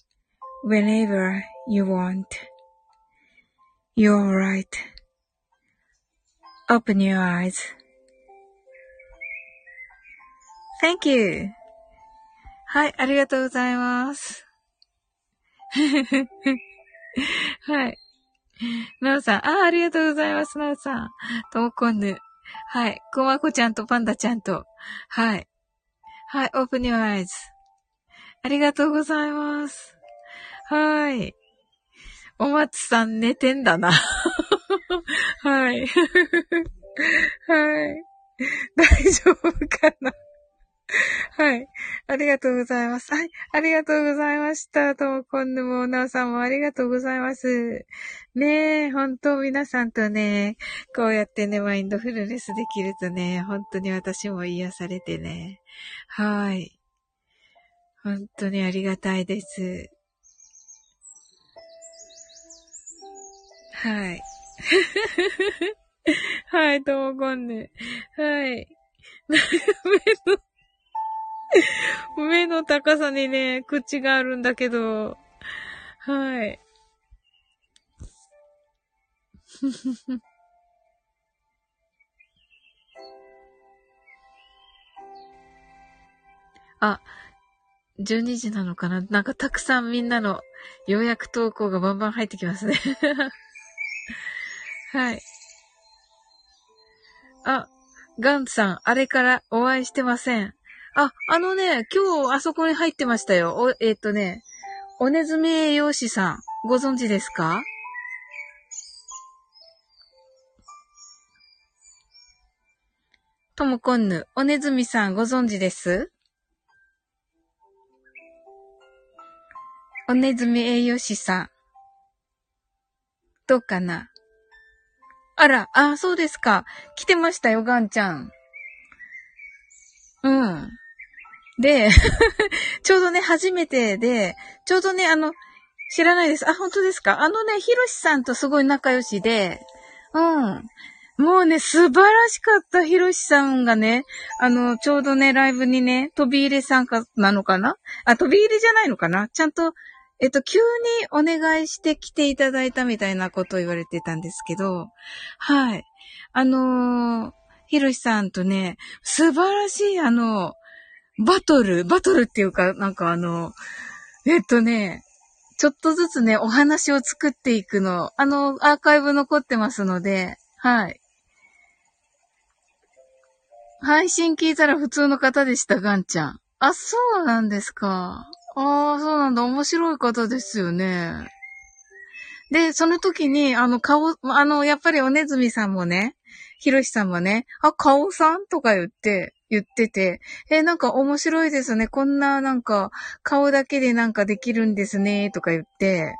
[0.63, 2.27] whenever you want.
[3.95, 4.75] You're right.
[6.69, 7.59] Open your eyes.
[10.81, 11.51] Thank you.
[12.67, 14.47] はい、ありがとうございます。
[17.67, 17.97] はい。
[19.01, 21.09] なおさん、ああ、ありがとうございます、なおさん。
[21.51, 22.17] ともこんぬ。
[22.67, 23.01] はい。
[23.13, 24.65] こまこちゃんとパンダちゃんと。
[25.09, 25.47] はい。
[26.29, 27.27] はい、open your eyes.
[28.43, 30.00] ありがとうございます。
[30.71, 31.35] はい。
[32.39, 33.91] お松さん寝てんだな。
[35.43, 35.85] はい。
[35.85, 38.03] はい。
[38.77, 40.13] 大丈夫かな
[41.31, 41.67] はい。
[42.07, 43.13] ありがとうございます。
[43.13, 43.29] はい。
[43.51, 44.95] ありがとうございました。
[44.95, 47.85] ともこんぬも、なおさんもありがとうございます。
[48.33, 50.55] ねえ、本当皆さんとね、
[50.95, 55.59] こうやってね、マインドフルネスできるとね、本当に私も癒されてね。
[56.07, 56.79] はい。
[58.03, 59.89] 本当にありがたいです。
[63.81, 64.21] はい。
[66.51, 67.71] はい、ともこんぬ。
[68.15, 68.67] はい。
[69.27, 69.37] 目
[72.17, 75.17] の 目の高さにね、口があるんだけど、
[75.99, 76.59] はい。
[86.79, 87.01] あ、
[87.99, 89.01] 12時なのかな？
[89.01, 90.41] なんかたくさんみんなの
[90.87, 92.75] 予約投稿がバンバン入ってきますね
[94.91, 95.21] はい。
[97.45, 97.67] あ、
[98.19, 100.53] ガンさん、あれからお会いしてません。
[100.95, 103.55] あ、あのね、今日あそこに入ってましたよ。
[103.55, 104.43] お、えっ、ー、とね、
[104.99, 107.63] おねずみ栄養士さん、ご存知ですか？
[113.55, 116.11] ともこんぬ、おねずみさんご存知です？
[120.09, 121.49] おねずみ栄養士さん。
[123.47, 124.10] どうかな？
[125.41, 126.65] あら、あ、そうですか。
[126.95, 128.29] 来てましたよ、ガンちゃん。
[130.21, 130.69] うん。
[131.57, 131.89] で、
[132.83, 134.35] ちょうどね、初めてで、
[134.67, 135.33] ちょうどね、あの、
[135.95, 136.47] 知らないです。
[136.47, 139.59] あ、本当ですかあのね、ひろしさんとすごい仲良しで、
[140.13, 140.63] うん。
[141.17, 144.03] もうね、素晴らしかった、ひろしさんがね、
[144.39, 149.73] あの、ちょうどね、ライブにね、飛び入れ参加なのかなあ、飛び入れじゃないのかなちゃんと、
[150.21, 150.63] えっと、急に
[151.11, 154.89] お願いして来ていただいたみたいなことを言われてたんですけど、
[155.39, 155.83] はい。
[156.31, 157.31] あのー、
[157.65, 160.53] ひろしさんとね、素晴らしい、あの、
[161.25, 163.51] バトル、バトルっていうか、なんかあの、
[164.25, 165.03] えっとね、
[165.57, 170.99] ちょっとずつね、お話を作っていくの、あの、アーカイブ残ってますので、はい。
[173.81, 176.39] 配信聞いたら普通の方でした、ガンちゃん。
[176.59, 178.27] あ、そうなんですか。
[178.55, 179.43] ああ、そうなんだ。
[179.43, 181.13] 面白い方ですよね。
[182.51, 186.15] で、その時に、あの、顔、あの、やっぱりおねずみさんもね、
[186.59, 188.45] ひろしさんもね、あ、顔さん？
[188.47, 191.87] とか言って、言ってて、え、なんか面白いですね。
[191.87, 192.91] こんななんか
[193.23, 196.15] 顔だけでなんかできるんですね、とか言って。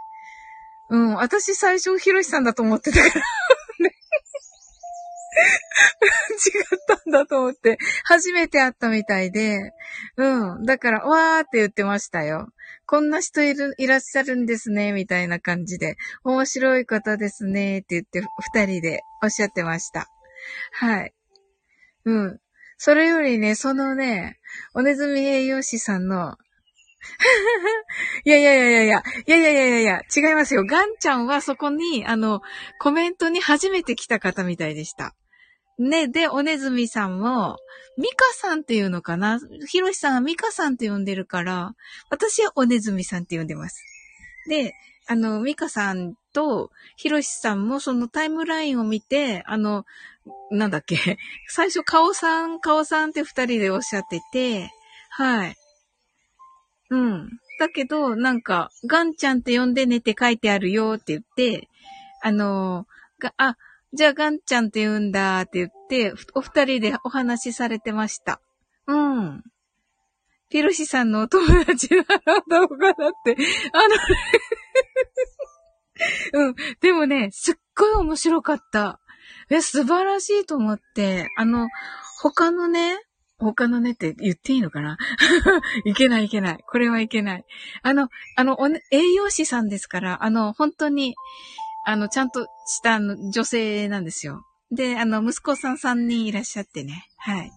[0.90, 3.26] うん、私最初ひろしさんだと思ってたから
[6.48, 9.74] 違ったんだと思って、初めて会ったみたいで、
[10.18, 10.64] うん。
[10.64, 12.50] だから、わーって言ってましたよ。
[12.86, 18.22] こんな人いる、いらっしゃるんですね、みたいな感じで、面白い方ですね、って言って、
[18.54, 20.08] 二人でおっしゃってました。
[20.74, 21.14] はい。
[22.06, 22.40] うん。
[22.78, 24.40] それよりね、そのね、
[24.74, 26.36] おねずみ栄養士さんの
[28.24, 30.64] いやいやいやいやいや、いやいやいやいや違いますよ。
[30.66, 32.42] ガンちゃんはそこに、あの、
[32.80, 35.16] コメントに初めて来た方みたいでした。
[35.80, 37.58] ね、で、おねずみさんも、
[37.98, 39.40] ミカさんっていうのかな？
[39.68, 41.76] ひろしさんがミカさんって呼んでるから、
[42.10, 43.84] 私はおねずみさんって呼んでます。
[44.48, 44.74] で、
[45.08, 49.86] あの、ミカさんと、ひろしさんもそのタイムラインを見て、あの、
[50.52, 51.18] なんだっけ、
[51.50, 54.70] 最初、カオさん、カオさんって二人でおっしゃってて、
[55.10, 55.58] はい。
[56.90, 57.30] うん。
[57.60, 61.68] だけど、なんか、ガンちゃんって呼んでねって書いてあるよって言って、
[62.22, 62.88] あの、
[63.20, 63.58] が、あ、
[63.94, 68.40] じゃあガンちゃんって言うんだって言って、お二人でお話しされてました。
[68.88, 69.44] うん。
[70.50, 73.36] ピロシさんのお友達なのどうかなって、
[73.74, 73.78] あ
[76.40, 76.56] の うん。
[76.82, 79.00] でもね、すっごい面白かった。
[79.50, 81.68] え、素晴らしいと思って、あの、
[82.22, 82.98] 他のね、
[83.42, 84.98] 他のねって言っていいのかな？
[85.84, 86.64] いけないいけない。
[86.68, 87.46] これはいけない。
[87.82, 88.58] あの、あの、
[88.92, 91.16] 栄養士さんですから、あの、本当に、
[91.86, 94.44] あの、ちゃんとした女性なんですよ。
[94.72, 97.06] で、あの、息子さん3人いらっしゃってね。
[97.18, 97.52] はい。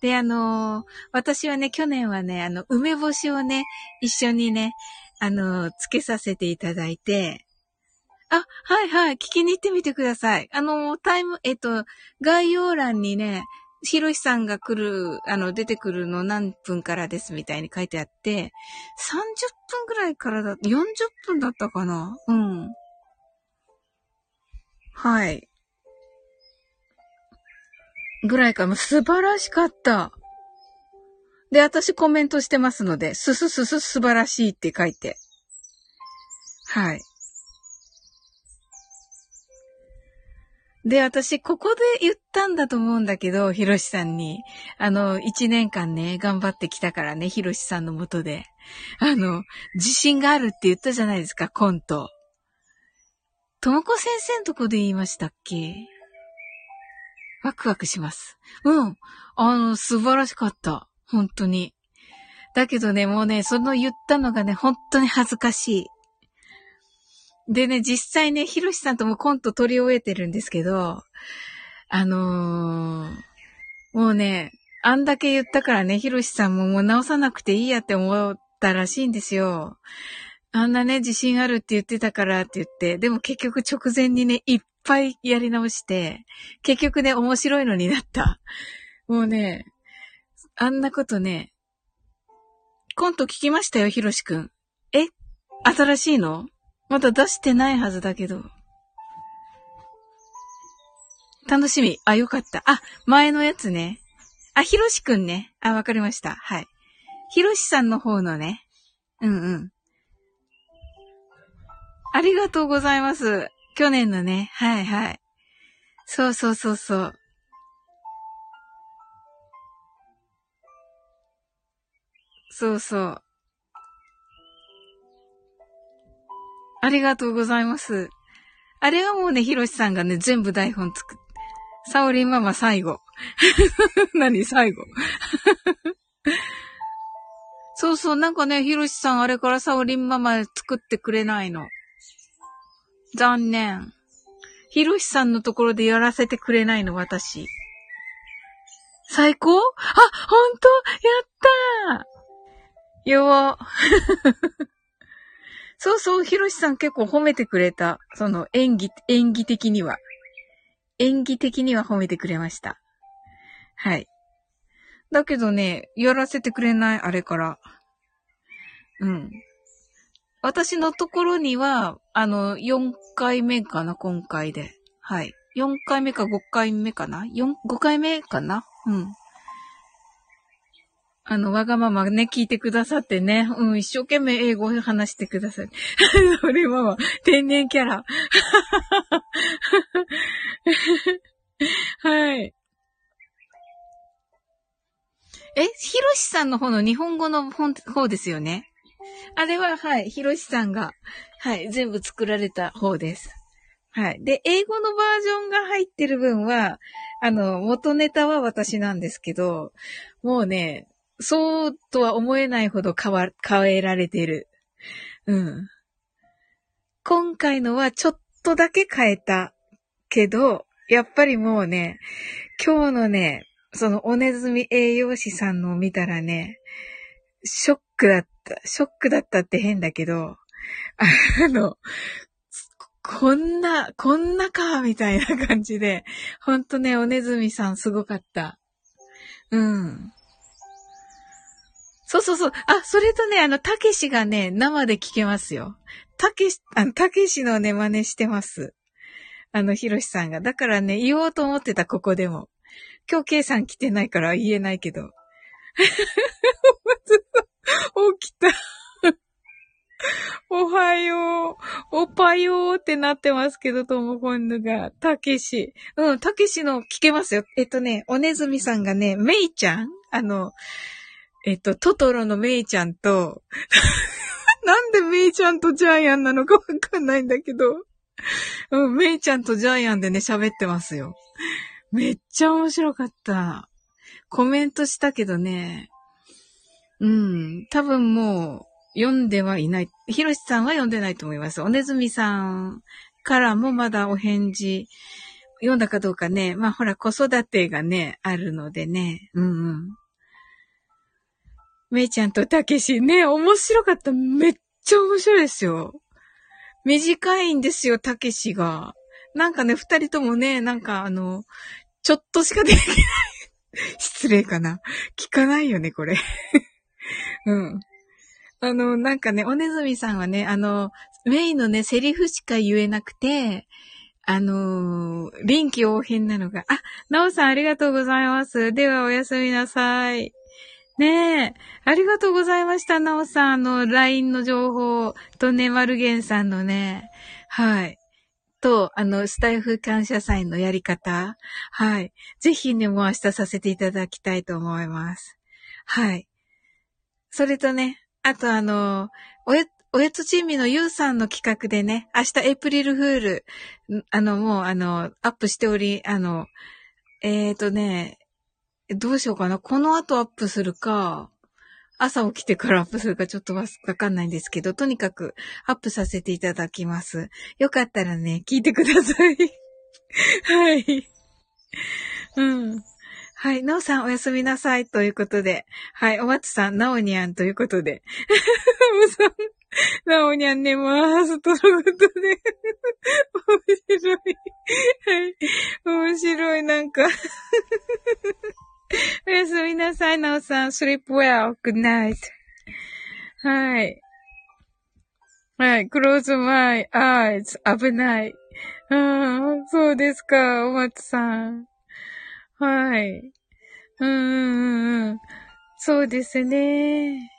[0.00, 3.64] で、あの私はね、去年はね、あの、梅干しをね、
[4.00, 4.72] 一緒にね、
[5.18, 7.46] あのつけさせていただいて、
[8.28, 9.14] あ、はいはい。
[9.14, 10.48] 聞きに行ってみてください。
[10.52, 11.84] あの、タイム、えっと、
[12.20, 13.44] 概要欄にね、
[13.82, 18.46] ひろしさんが来る、あの、出てくるの何分からですみたいに書いてあって、30
[19.70, 20.84] 分ぐらいからだ、40
[21.26, 22.55] 分だったかなうん。
[24.96, 25.46] はい。
[28.26, 28.74] ぐらいかも。
[28.74, 30.10] 素晴らしかった。
[31.52, 35.16] で、私コメントしてますので、すすすす素晴らしいって書いて。
[36.68, 37.00] はい。
[40.86, 44.40] で、私、ここで言ったんだと思うんだけど、ひろしさんに。
[44.78, 48.46] あの、一年間ね、頑張ってきたからね、ひろしさんのもとで。
[49.00, 49.42] あの、
[49.74, 52.08] 自信があるって言ったじゃないですか、コント。
[53.60, 55.74] ともこ先生のとこで言いましたっけ？
[57.42, 58.38] ワクワクします。
[58.64, 58.96] うん。
[59.36, 60.88] あの、素晴らしかった。
[61.08, 61.74] 本当に。
[62.54, 65.86] だけどね、もうね、その言ったのがね、本当に恥ずかし
[67.48, 67.52] い。
[67.52, 71.02] でね、実際ね、ひろしさんともコント撮り終えてるんですけど、
[71.88, 73.16] あのー、
[73.92, 74.52] もうね、
[74.82, 79.76] あんだけ言ったからね、ひろしさんももう直さなくていいやって思ったらしいんですよ。
[80.58, 86.24] あんなね、自信あるって言ってたからって言って、でも結局直前にね、いっぱいやり直して、
[86.62, 88.40] 結局ね、面白いのになった。
[89.06, 89.66] もうね、
[90.56, 91.52] あんなことね、
[92.94, 94.50] コント聞きましたよ、ひろしくん。
[94.94, 95.08] え？
[95.64, 96.46] 新しいの？
[96.88, 98.42] まだ出してないはずだけど。
[101.46, 101.98] 楽しみ。
[102.06, 102.62] あ、よかった。
[102.64, 104.00] あ、前のやつね。
[104.54, 105.52] あ、ひろしくんね。
[105.60, 106.34] あ、わかりました。
[106.34, 106.66] はい。
[107.28, 108.62] ひろしさんの方のね。
[109.20, 109.70] うんうん。
[112.16, 113.48] ありがとうございます。
[113.76, 114.50] 去年のね。
[114.54, 115.20] はいはい。
[116.06, 117.14] そうそうそうそう。
[122.48, 123.22] そうそう。
[126.80, 128.08] ありがとうございます。
[128.80, 131.18] あれはもうね、ひろしさんがね、全部台本作っ、
[131.92, 133.00] サオリンママ最後。
[134.14, 134.84] 何最後？
[137.76, 141.68] そうそう、なんかね、ひろしさんあれからサオリンママ作ってくれないの。
[143.16, 143.92] 残念。
[144.68, 147.48] ひろしさんのところでやらせてくれないの、私。
[149.08, 149.58] 最高？
[149.58, 149.62] あ、
[150.28, 151.28] ほんとやっ
[151.96, 153.56] たーよー。
[155.78, 158.00] そうそう、ひろしさん結構褒めてくれた。
[158.14, 159.98] その演技、演技的には。
[160.98, 162.78] 演技的には褒めてくれました。
[163.76, 164.06] はい。
[165.10, 167.58] だけどね、やらせてくれない、あれから。
[169.00, 169.30] うん。
[170.42, 174.74] 私のところには、あの、4回目かな、今回で。
[175.00, 175.34] はい。
[175.56, 178.64] 4回目か5回目かな ?4、5回目かな？
[178.86, 179.12] うん。
[181.28, 183.48] あの、わがままね、聞いてくださってね。
[183.56, 185.68] うん、一生懸命英語を話してください。
[186.40, 188.04] それは、天然キャラ。
[191.98, 192.54] はい。
[195.56, 198.70] え、ひろしさんの方の日本語の方ですよね？
[199.34, 200.92] あれは、はい、ひろしさんが、
[201.40, 203.30] はい、全部作られた方です。
[203.90, 204.22] はい。
[204.22, 206.78] で、英語のバージョンが入ってる分は、
[207.22, 209.72] あの、元ネタは私なんですけど、
[210.22, 210.86] もうね、
[211.18, 214.48] そうとは思えないほど変わ、変えられてる。
[215.26, 215.68] うん。
[217.04, 219.54] 今回のはちょっとだけ変えた
[220.08, 221.98] けど、やっぱりもうね、
[222.64, 226.58] 今日のね、そのおねずみ栄養士さんのを見たらね、
[227.44, 228.60] ショックだった。
[228.64, 230.36] ショックだったって変だけど、
[230.96, 231.76] あの、
[233.02, 236.04] こんな、こんなか、みたいな感じで、
[236.40, 238.58] ほんとね、おねずみさんすごかった。
[239.50, 240.12] うん。
[242.06, 242.52] そうそうそう。
[242.66, 245.76] あ、それとね、あの、たけしがね、生で聞けますよ。
[246.18, 248.74] たけし、あの、たけしのね、真似してます。
[249.52, 250.40] あの、ひろしさんが。
[250.40, 252.48] だからね、言おうと思ってた、ここでも。
[253.10, 255.10] 今日、ケイさん来てないから言えないけど。
[258.20, 258.48] 起きた。
[260.50, 261.96] おはよう。
[262.02, 264.90] おぱようってなってますけど、ともこんぬが。
[264.90, 265.74] たけし。
[265.96, 267.44] うん、たけしの聞けますよ。
[267.56, 269.88] えっとね、おねずみさんがね、めいちゃん？
[270.12, 270.52] あの、
[271.46, 273.42] えっと、トトロのメイちゃんと、
[274.64, 277.82] なんでメイちゃんとジャイアンなのかわかんないんだけど、
[278.72, 281.14] うん、メイちゃんとジャイアンでね、喋ってますよ。
[281.92, 283.68] めっちゃ面白かった。
[284.28, 285.88] コメントしたけどね、
[287.00, 289.88] うん、多分もう、読んではいない。
[290.08, 291.60] ひろしさんは読んでないと思います。
[291.60, 292.82] おねずみさん
[293.22, 294.88] からもまだお返事、
[295.60, 296.54] 読んだかどうかね。
[296.56, 299.30] まあほら、子育てがね、あるのでね。
[299.34, 299.88] うんうん。
[301.90, 304.12] めいちゃんとたけしね、面白かった。
[304.12, 306.00] めっちゃ面白いですよ。
[306.84, 308.94] 短いんですよ、たけしが。
[309.34, 311.44] なんかね、二人ともね、なんかあの、
[312.02, 312.86] ちょっとしかできない。
[313.98, 314.80] 失礼かな。
[315.18, 316.16] 聞かないよね、これ。
[317.46, 317.80] うん。
[318.60, 320.90] あの、なんかね、おねずみさんはね、あの、
[321.24, 323.66] メインのね、セリフしか言えなくて、
[324.28, 326.80] あのー、臨機応変なのが、あ、
[327.10, 328.72] なおさんありがとうございます。
[328.72, 330.32] ではおやすみなさい。
[330.98, 331.54] ねえ。
[331.84, 333.52] ありがとうございました、なおさん。
[333.52, 337.10] あの、LINE の情報とね、マルゲンさんのね、
[337.48, 337.98] はい。
[338.60, 341.36] と、あの、スタイフ感謝祭のやり方。
[341.70, 342.12] はい。
[342.40, 345.38] ぜひね、もう明日させていただきたいと思います。
[345.84, 346.26] はい。
[347.36, 349.10] それとね、あとあの、
[349.44, 353.44] おや、おやつチームのゆうさんの企画でね、明日エイプリルフール、
[354.10, 356.46] あの、もうあの、アップしており、あの、
[357.20, 358.16] えっ、ー、とね、
[358.88, 359.58] どうしようかな。
[359.58, 361.30] この後アップするか、
[361.98, 363.66] 朝起きてからアップするかちょっとわ
[363.98, 365.34] かんないんですけど、とにかく
[365.66, 367.28] アップさせていただきます。
[367.58, 369.36] よかったらね、聞いてください。
[370.42, 371.06] はい。
[372.36, 372.42] う
[372.76, 372.84] ん。
[373.38, 373.62] はい。
[373.62, 374.86] なおさんおやすみなさい。
[374.86, 375.66] ということで。
[375.92, 376.20] はい。
[376.20, 378.02] おまつさん、なおにゃんということで。
[380.06, 381.38] なおにゃん寝ます。
[381.40, 382.40] とのことで。
[383.44, 384.16] 面白い。
[384.16, 385.36] はい。
[385.84, 387.06] 面白い、なんか
[389.26, 390.68] おやすみなさい、なおさん。
[390.68, 391.56] sleep well.
[391.62, 392.16] good night.
[393.42, 394.00] はい。
[395.58, 395.88] はい。
[395.88, 397.58] close my eyes.
[397.78, 398.34] 危ない。
[398.88, 401.66] ああ、そうですか、お松さん。
[402.58, 403.32] はい。
[404.00, 404.14] うんう
[405.06, 405.18] んうん。
[405.78, 407.30] そうですね。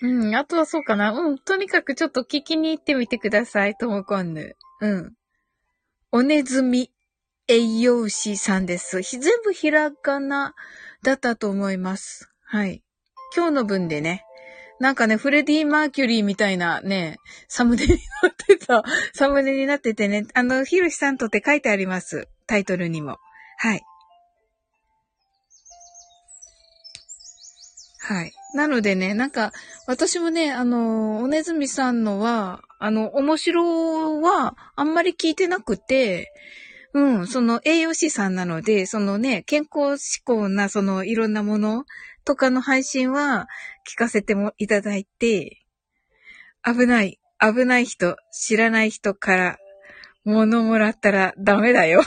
[0.00, 1.12] うん、あとはそうかな。
[1.12, 4.56] うん、とにかくちょっと聞きに行ってみてください、ともこんぬ。
[4.80, 5.14] うん。
[6.12, 6.92] おねずみ。
[7.50, 9.00] 栄養士さんです。
[9.00, 10.54] 全部ひらがな
[11.02, 12.30] だったと思います。
[12.44, 12.82] はい。
[13.34, 14.22] 今日の分でね、
[14.80, 17.16] なんかね、フレディ・マーキュリーみたいなね、
[17.48, 18.82] サムネになっ てた、
[19.12, 22.28] サムネになっててね、あの、ヒロシさんとって書いてあります。
[22.46, 23.18] タイトルにも。
[23.58, 23.82] はい。
[28.00, 28.32] はい。
[28.54, 29.52] なのでね、なんか、
[29.86, 36.32] 私もね、あの、おねずみさんのは、あの、面白は、あんまり聞いてなくて、
[36.94, 41.84] うん、その栄養士さんなので、そのね、健康志向な、そのいろんなもの
[42.24, 43.46] とかの配信は
[43.86, 45.66] 聞かせてもいただいて、
[46.64, 49.58] 危ない、危ない人、知らない人から
[50.24, 52.02] 物もらったらダメだよ。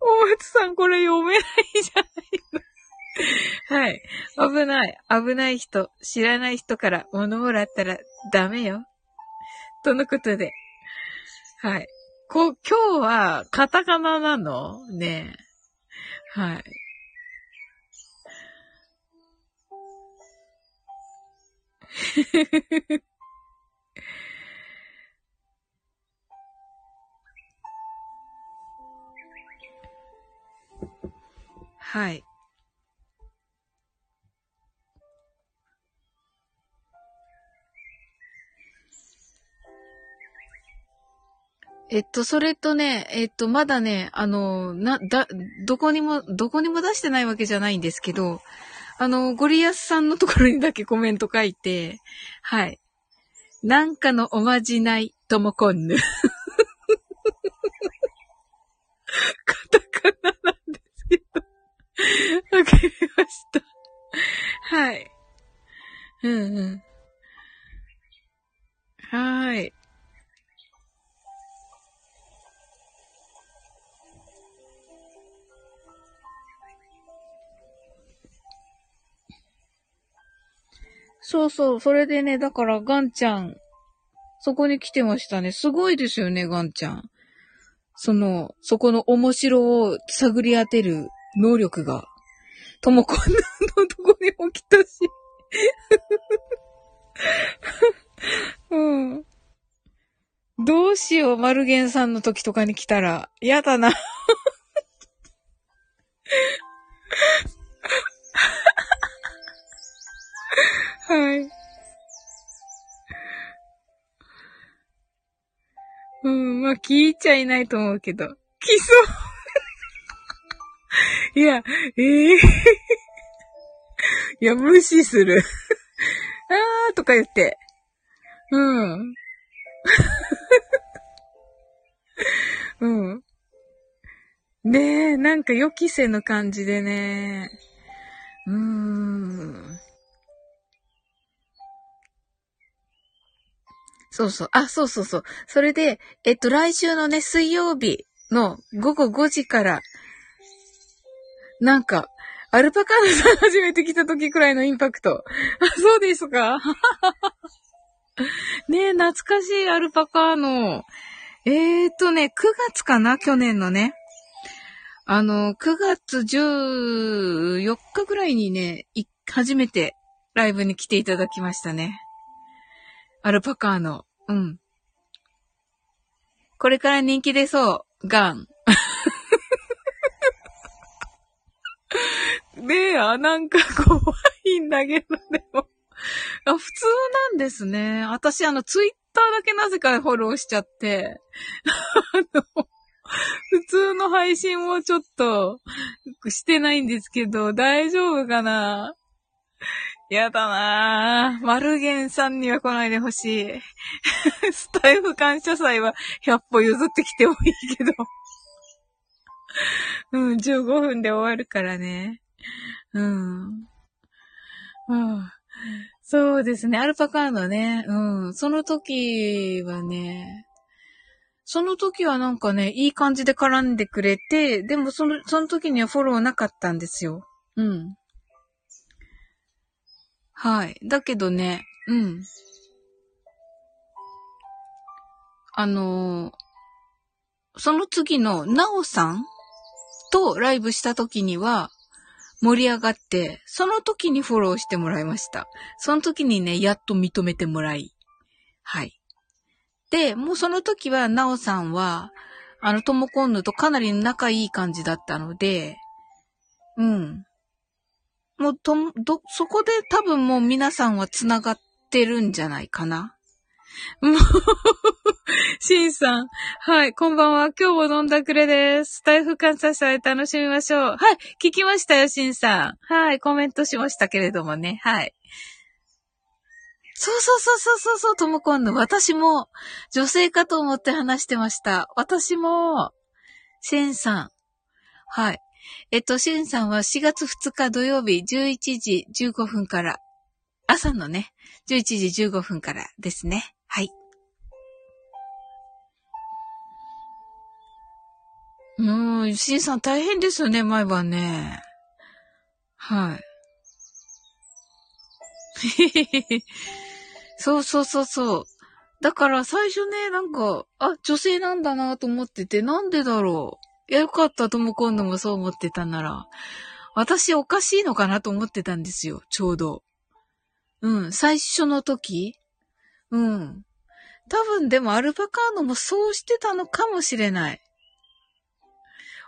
[0.00, 1.44] お松さんこれ読めない
[1.82, 2.06] じゃない
[2.52, 2.60] の。
[3.68, 4.02] はい。
[4.36, 4.98] 危ない。
[5.08, 7.98] 危ない人、知らない人から物もらったら
[8.32, 8.84] ダメよ。
[9.84, 10.52] とのことで。
[11.60, 11.86] はい。
[12.28, 14.86] こう、今日はカタカナなの？
[14.90, 15.34] ね
[16.34, 16.81] はい。
[31.78, 32.24] はい。
[41.90, 45.28] えっと、それとね、えっと、まだね、あの、な、だ、
[45.66, 48.40] どこにも、どこにも出してないわけじゃないんですけど、
[48.98, 51.98] あの、ゴリアスさんのところにだけコメント書いて、
[52.42, 52.78] はい。
[53.62, 55.96] なんかのおまじないともこんぬ。
[59.44, 61.24] カタカナなんですけど。
[62.58, 63.62] わかりました。
[64.76, 65.10] はい。
[66.22, 66.82] うんうん。
[69.10, 69.72] はーい。
[81.32, 83.56] そうそう、それでね、だからガンちゃん、
[84.40, 85.50] そこに来てましたね。
[85.50, 87.08] すごいですよね、ガンちゃん。
[87.96, 91.08] その、そこの面白を探り当てる
[91.38, 92.06] 能力が、
[92.82, 93.24] ともこんな
[93.78, 94.84] のとこにも来たし。
[98.68, 99.24] うん。
[100.58, 103.30] どうしよう、マルゲンさんの時とかに来たら。
[103.40, 103.94] やだな。
[111.12, 111.46] はい。
[116.24, 118.28] うん、まあ、聞いちゃいないと思うけど。
[118.60, 118.94] 来そ
[121.34, 121.62] う いや、
[121.98, 122.38] ええー、
[124.40, 125.42] いや、無視する
[126.48, 127.58] あーとか言って。
[128.50, 129.14] うん。
[132.80, 133.22] うん。
[134.64, 137.50] ねえ、なんか予期せぬ感じでね。
[138.46, 139.61] うーん。
[144.12, 144.48] そうそう。
[144.52, 145.22] あ、そうそうそう。
[145.46, 149.80] それで、えっと、来週のね、水曜日の午後5時から、
[151.60, 152.08] なんか、
[152.50, 155.24] アルパカーナさん初めて来た時くらいのインパクト。
[155.60, 156.58] あ、そうですか？
[158.68, 160.84] ねえ、懐かしいアルパカーノ。
[161.46, 162.30] えーとね、9
[162.68, 163.16] 月かな？
[163.16, 163.94] 去年のね。
[165.06, 168.86] あの、9月14日ぐらいにね、
[169.30, 169.96] 初めて
[170.34, 172.01] ライブに来ていただきましたね。
[173.24, 174.04] アルパカーノ。
[174.26, 174.58] うん。
[176.58, 178.08] これから人気出そう。
[178.08, 178.48] ガン。
[182.56, 184.00] ねえ、あ、なんか怖
[184.44, 185.68] いんだけど、でも。
[186.46, 186.86] あ、普通
[187.30, 188.04] なんですね。
[188.06, 191.20] 私、あの、ツイッターだけなぜかフォローしちゃって、
[192.14, 192.42] あの、
[193.50, 195.60] 普通の配信もちょっと
[196.28, 198.96] してないんですけど、大丈夫かな？
[200.10, 201.46] やだなぁ。
[201.46, 203.62] マルゲンさんには来ないでほしい。
[204.52, 205.94] スタイフ感謝祭は
[206.24, 207.36] 100歩譲ってきてもい
[207.72, 207.92] いけど。
[210.12, 212.20] うん、15分で終わるからね。
[212.92, 213.66] うん。
[214.88, 215.30] うん。
[216.02, 216.78] そうですね。
[216.78, 217.84] アルパカーノね。
[217.88, 218.34] うん。
[218.34, 220.46] その時はね、
[221.44, 227.26] その時はなんかね、いい感じで絡んでくれて、でもその、その時にはフォローなかったんですよ。
[227.56, 227.94] うん。
[230.42, 230.76] はい。
[230.82, 232.24] だけどね、うん。
[235.54, 236.32] あのー、
[237.58, 239.24] その次の、なおさん
[240.10, 241.70] とライブした時には、
[242.40, 245.46] 盛り上がって、その時にフォローしてもらいました。
[245.78, 247.94] その時にね、やっと認めてもらい。
[248.64, 249.00] はい。
[249.92, 252.10] で、もうその時は、なおさんは、
[252.60, 255.76] あの、ともこんぬとかなり仲いい感じだったので、
[256.78, 257.24] うん。
[258.42, 261.58] もう、と、ど、そこで多分もう皆さんは繋がっ
[261.90, 263.16] てるんじゃないかな。
[264.00, 264.16] もう、
[265.60, 266.26] シンさん。
[266.58, 267.50] はい、こんばんは。
[267.58, 269.00] 今日も飲んだくれです。
[269.04, 270.80] 台風観察祭楽しみましょう。
[270.82, 270.98] はい、
[271.40, 272.78] 聞きましたよ、シンさん。
[272.92, 274.80] はい、コメントしましたけれどもね。
[274.82, 275.14] はい。
[276.94, 278.74] そうそうそうそうそうそう、ともこんの。
[278.74, 279.48] 私も、
[279.92, 281.88] 女性かと思って話してました。
[281.94, 282.90] 私も、
[283.60, 284.30] シンさん。
[285.06, 285.38] はい。
[285.94, 289.98] えっと、シンさんは4月2日土曜日11時15分から、
[290.66, 291.32] 朝のね、
[291.68, 293.52] 11時15分からですね。
[293.66, 293.90] はい。
[298.78, 301.60] うん、シンさん大変ですよね、毎晩ね。
[302.76, 303.20] はい。
[307.36, 308.44] そうそうそうそう。
[309.02, 313.61] だから最初ね、なんか、あ、女性なんだなと思ってて、なんでだろう。
[313.88, 316.26] いや、よかった、とも今度もそう思ってたなら。
[316.94, 319.82] 私おかしいのかなと思ってたんですよ、ちょうど。
[320.82, 322.34] うん、最初の時
[323.10, 323.64] うん。
[324.28, 327.60] 多分でもアルパカーノもそうしてたのかもしれない。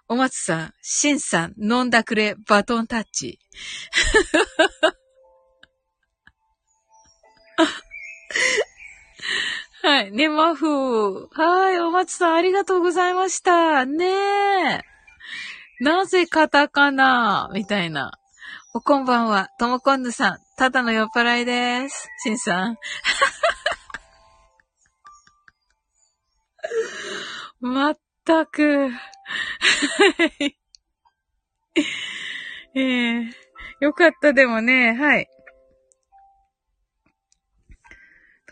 [0.09, 3.39] お松さん、シンさん、飲んだくれ、バトンタッチ。
[9.85, 10.13] はい。
[10.13, 11.79] ね、マフはい。
[11.79, 13.85] お松さん、ありがとうございました。
[13.85, 14.81] ねえ。
[15.81, 17.51] なぜカタカナ？
[17.53, 18.13] みたいな。
[18.73, 19.51] おこんばんは。
[19.59, 20.39] ともこんぬさん。
[20.57, 22.09] ただの酔っ払いです。
[22.23, 22.79] しんさん。
[27.61, 28.89] まったく。
[32.75, 33.25] ええー、
[33.81, 35.29] よかった、でもね、はい。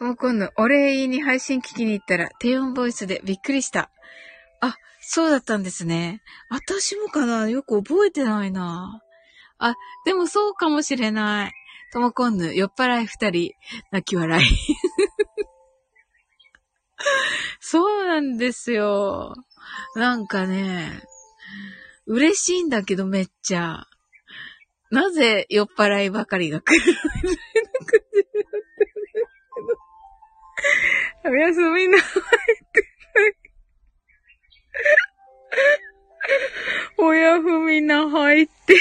[0.02, 3.90] もこんぬ、お礼言いに配信聞きに行ったら、低音ボイスでびっくりした。
[4.60, 6.22] あ、そうだったんですね。
[6.50, 7.48] 私もかな？
[7.48, 9.00] よく覚えてないな。
[9.58, 9.74] あ、
[10.04, 11.52] でもそうかもしれない。
[11.92, 13.52] ともこんぬ、酔っ払い二人、
[13.90, 14.44] 泣き笑い。
[17.60, 19.34] そうなんですよ。
[19.94, 21.02] なんかね、
[22.06, 23.86] 嬉しいんだけどめっちゃ。
[24.90, 26.96] なぜ酔っ払いばかりが来る
[31.24, 32.92] おやすみなさいって
[36.98, 38.76] おやふみなはいって。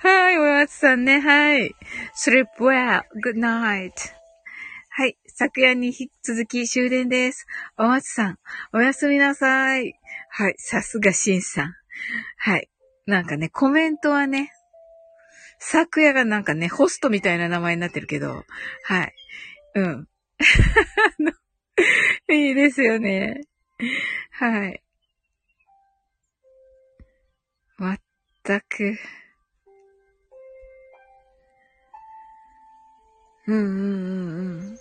[0.00, 1.74] はい、おやつさんね、はい。
[2.16, 3.92] sleep well, good night.
[4.90, 7.46] はい、昨夜に引き続き終電です。
[7.76, 8.38] お松さん、
[8.72, 9.94] おやすみなさい。
[10.30, 11.74] はい、さすがしんさん。
[12.36, 12.68] はい。
[13.06, 14.50] なんかね、コメントはね、
[15.58, 18.44] 昨夜がなんかね、ホストみたいな名前になってるけど、
[18.84, 19.14] はい。
[19.74, 20.08] うん。
[22.32, 23.42] いいですよね。
[24.30, 24.82] はい。
[27.76, 28.00] まっ
[28.42, 28.96] たく。
[33.46, 34.76] うんうんうん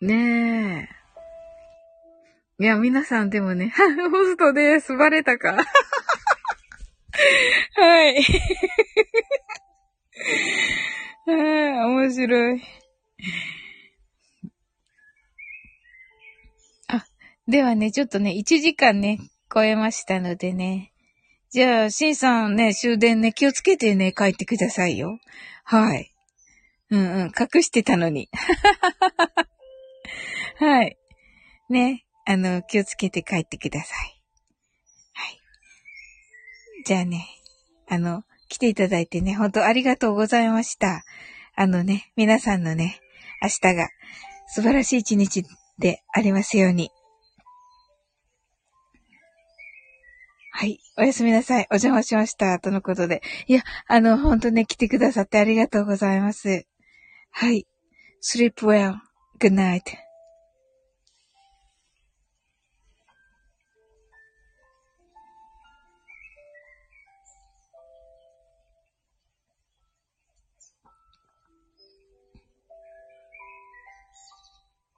[0.00, 0.08] うん。
[0.08, 0.88] ね
[2.58, 2.62] え。
[2.62, 3.72] いや、皆さんでもね、
[4.10, 4.96] ホストです。
[4.96, 5.56] バレたか。
[7.76, 8.22] はい。
[11.26, 11.36] は い、
[12.06, 12.62] 面白い。
[16.88, 17.04] あ、
[17.48, 19.18] ではね、ちょっとね、1時間ね、
[19.52, 20.92] 超えましたのでね。
[21.50, 25.18] じゃあ、シンさんね、終電ね、気をつけてね、帰ってくださいよ。
[25.64, 26.12] はい。
[26.90, 28.28] うんうん、隠してたのに。
[30.58, 30.96] はい。
[31.68, 34.22] ね、あの、気をつけて帰ってください。
[35.12, 35.40] はい。
[36.84, 37.26] じゃあね、
[37.88, 41.04] あの、来ていただいてね、本当ありがとうございました。
[41.54, 43.00] あのね、皆さんのね、
[43.40, 43.88] 明日が
[44.48, 45.44] 素晴らしい一日
[45.78, 46.90] でありますように。
[50.50, 50.80] はい。
[50.98, 51.66] おやすみなさい。
[51.70, 52.58] お邪魔しました。
[52.58, 53.22] とのことで。
[53.46, 56.66] いや、あの、ほんとね、来てくださってありがとうございます。
[57.30, 57.66] はい。
[58.20, 58.96] sleep well.
[59.38, 60.09] Good night.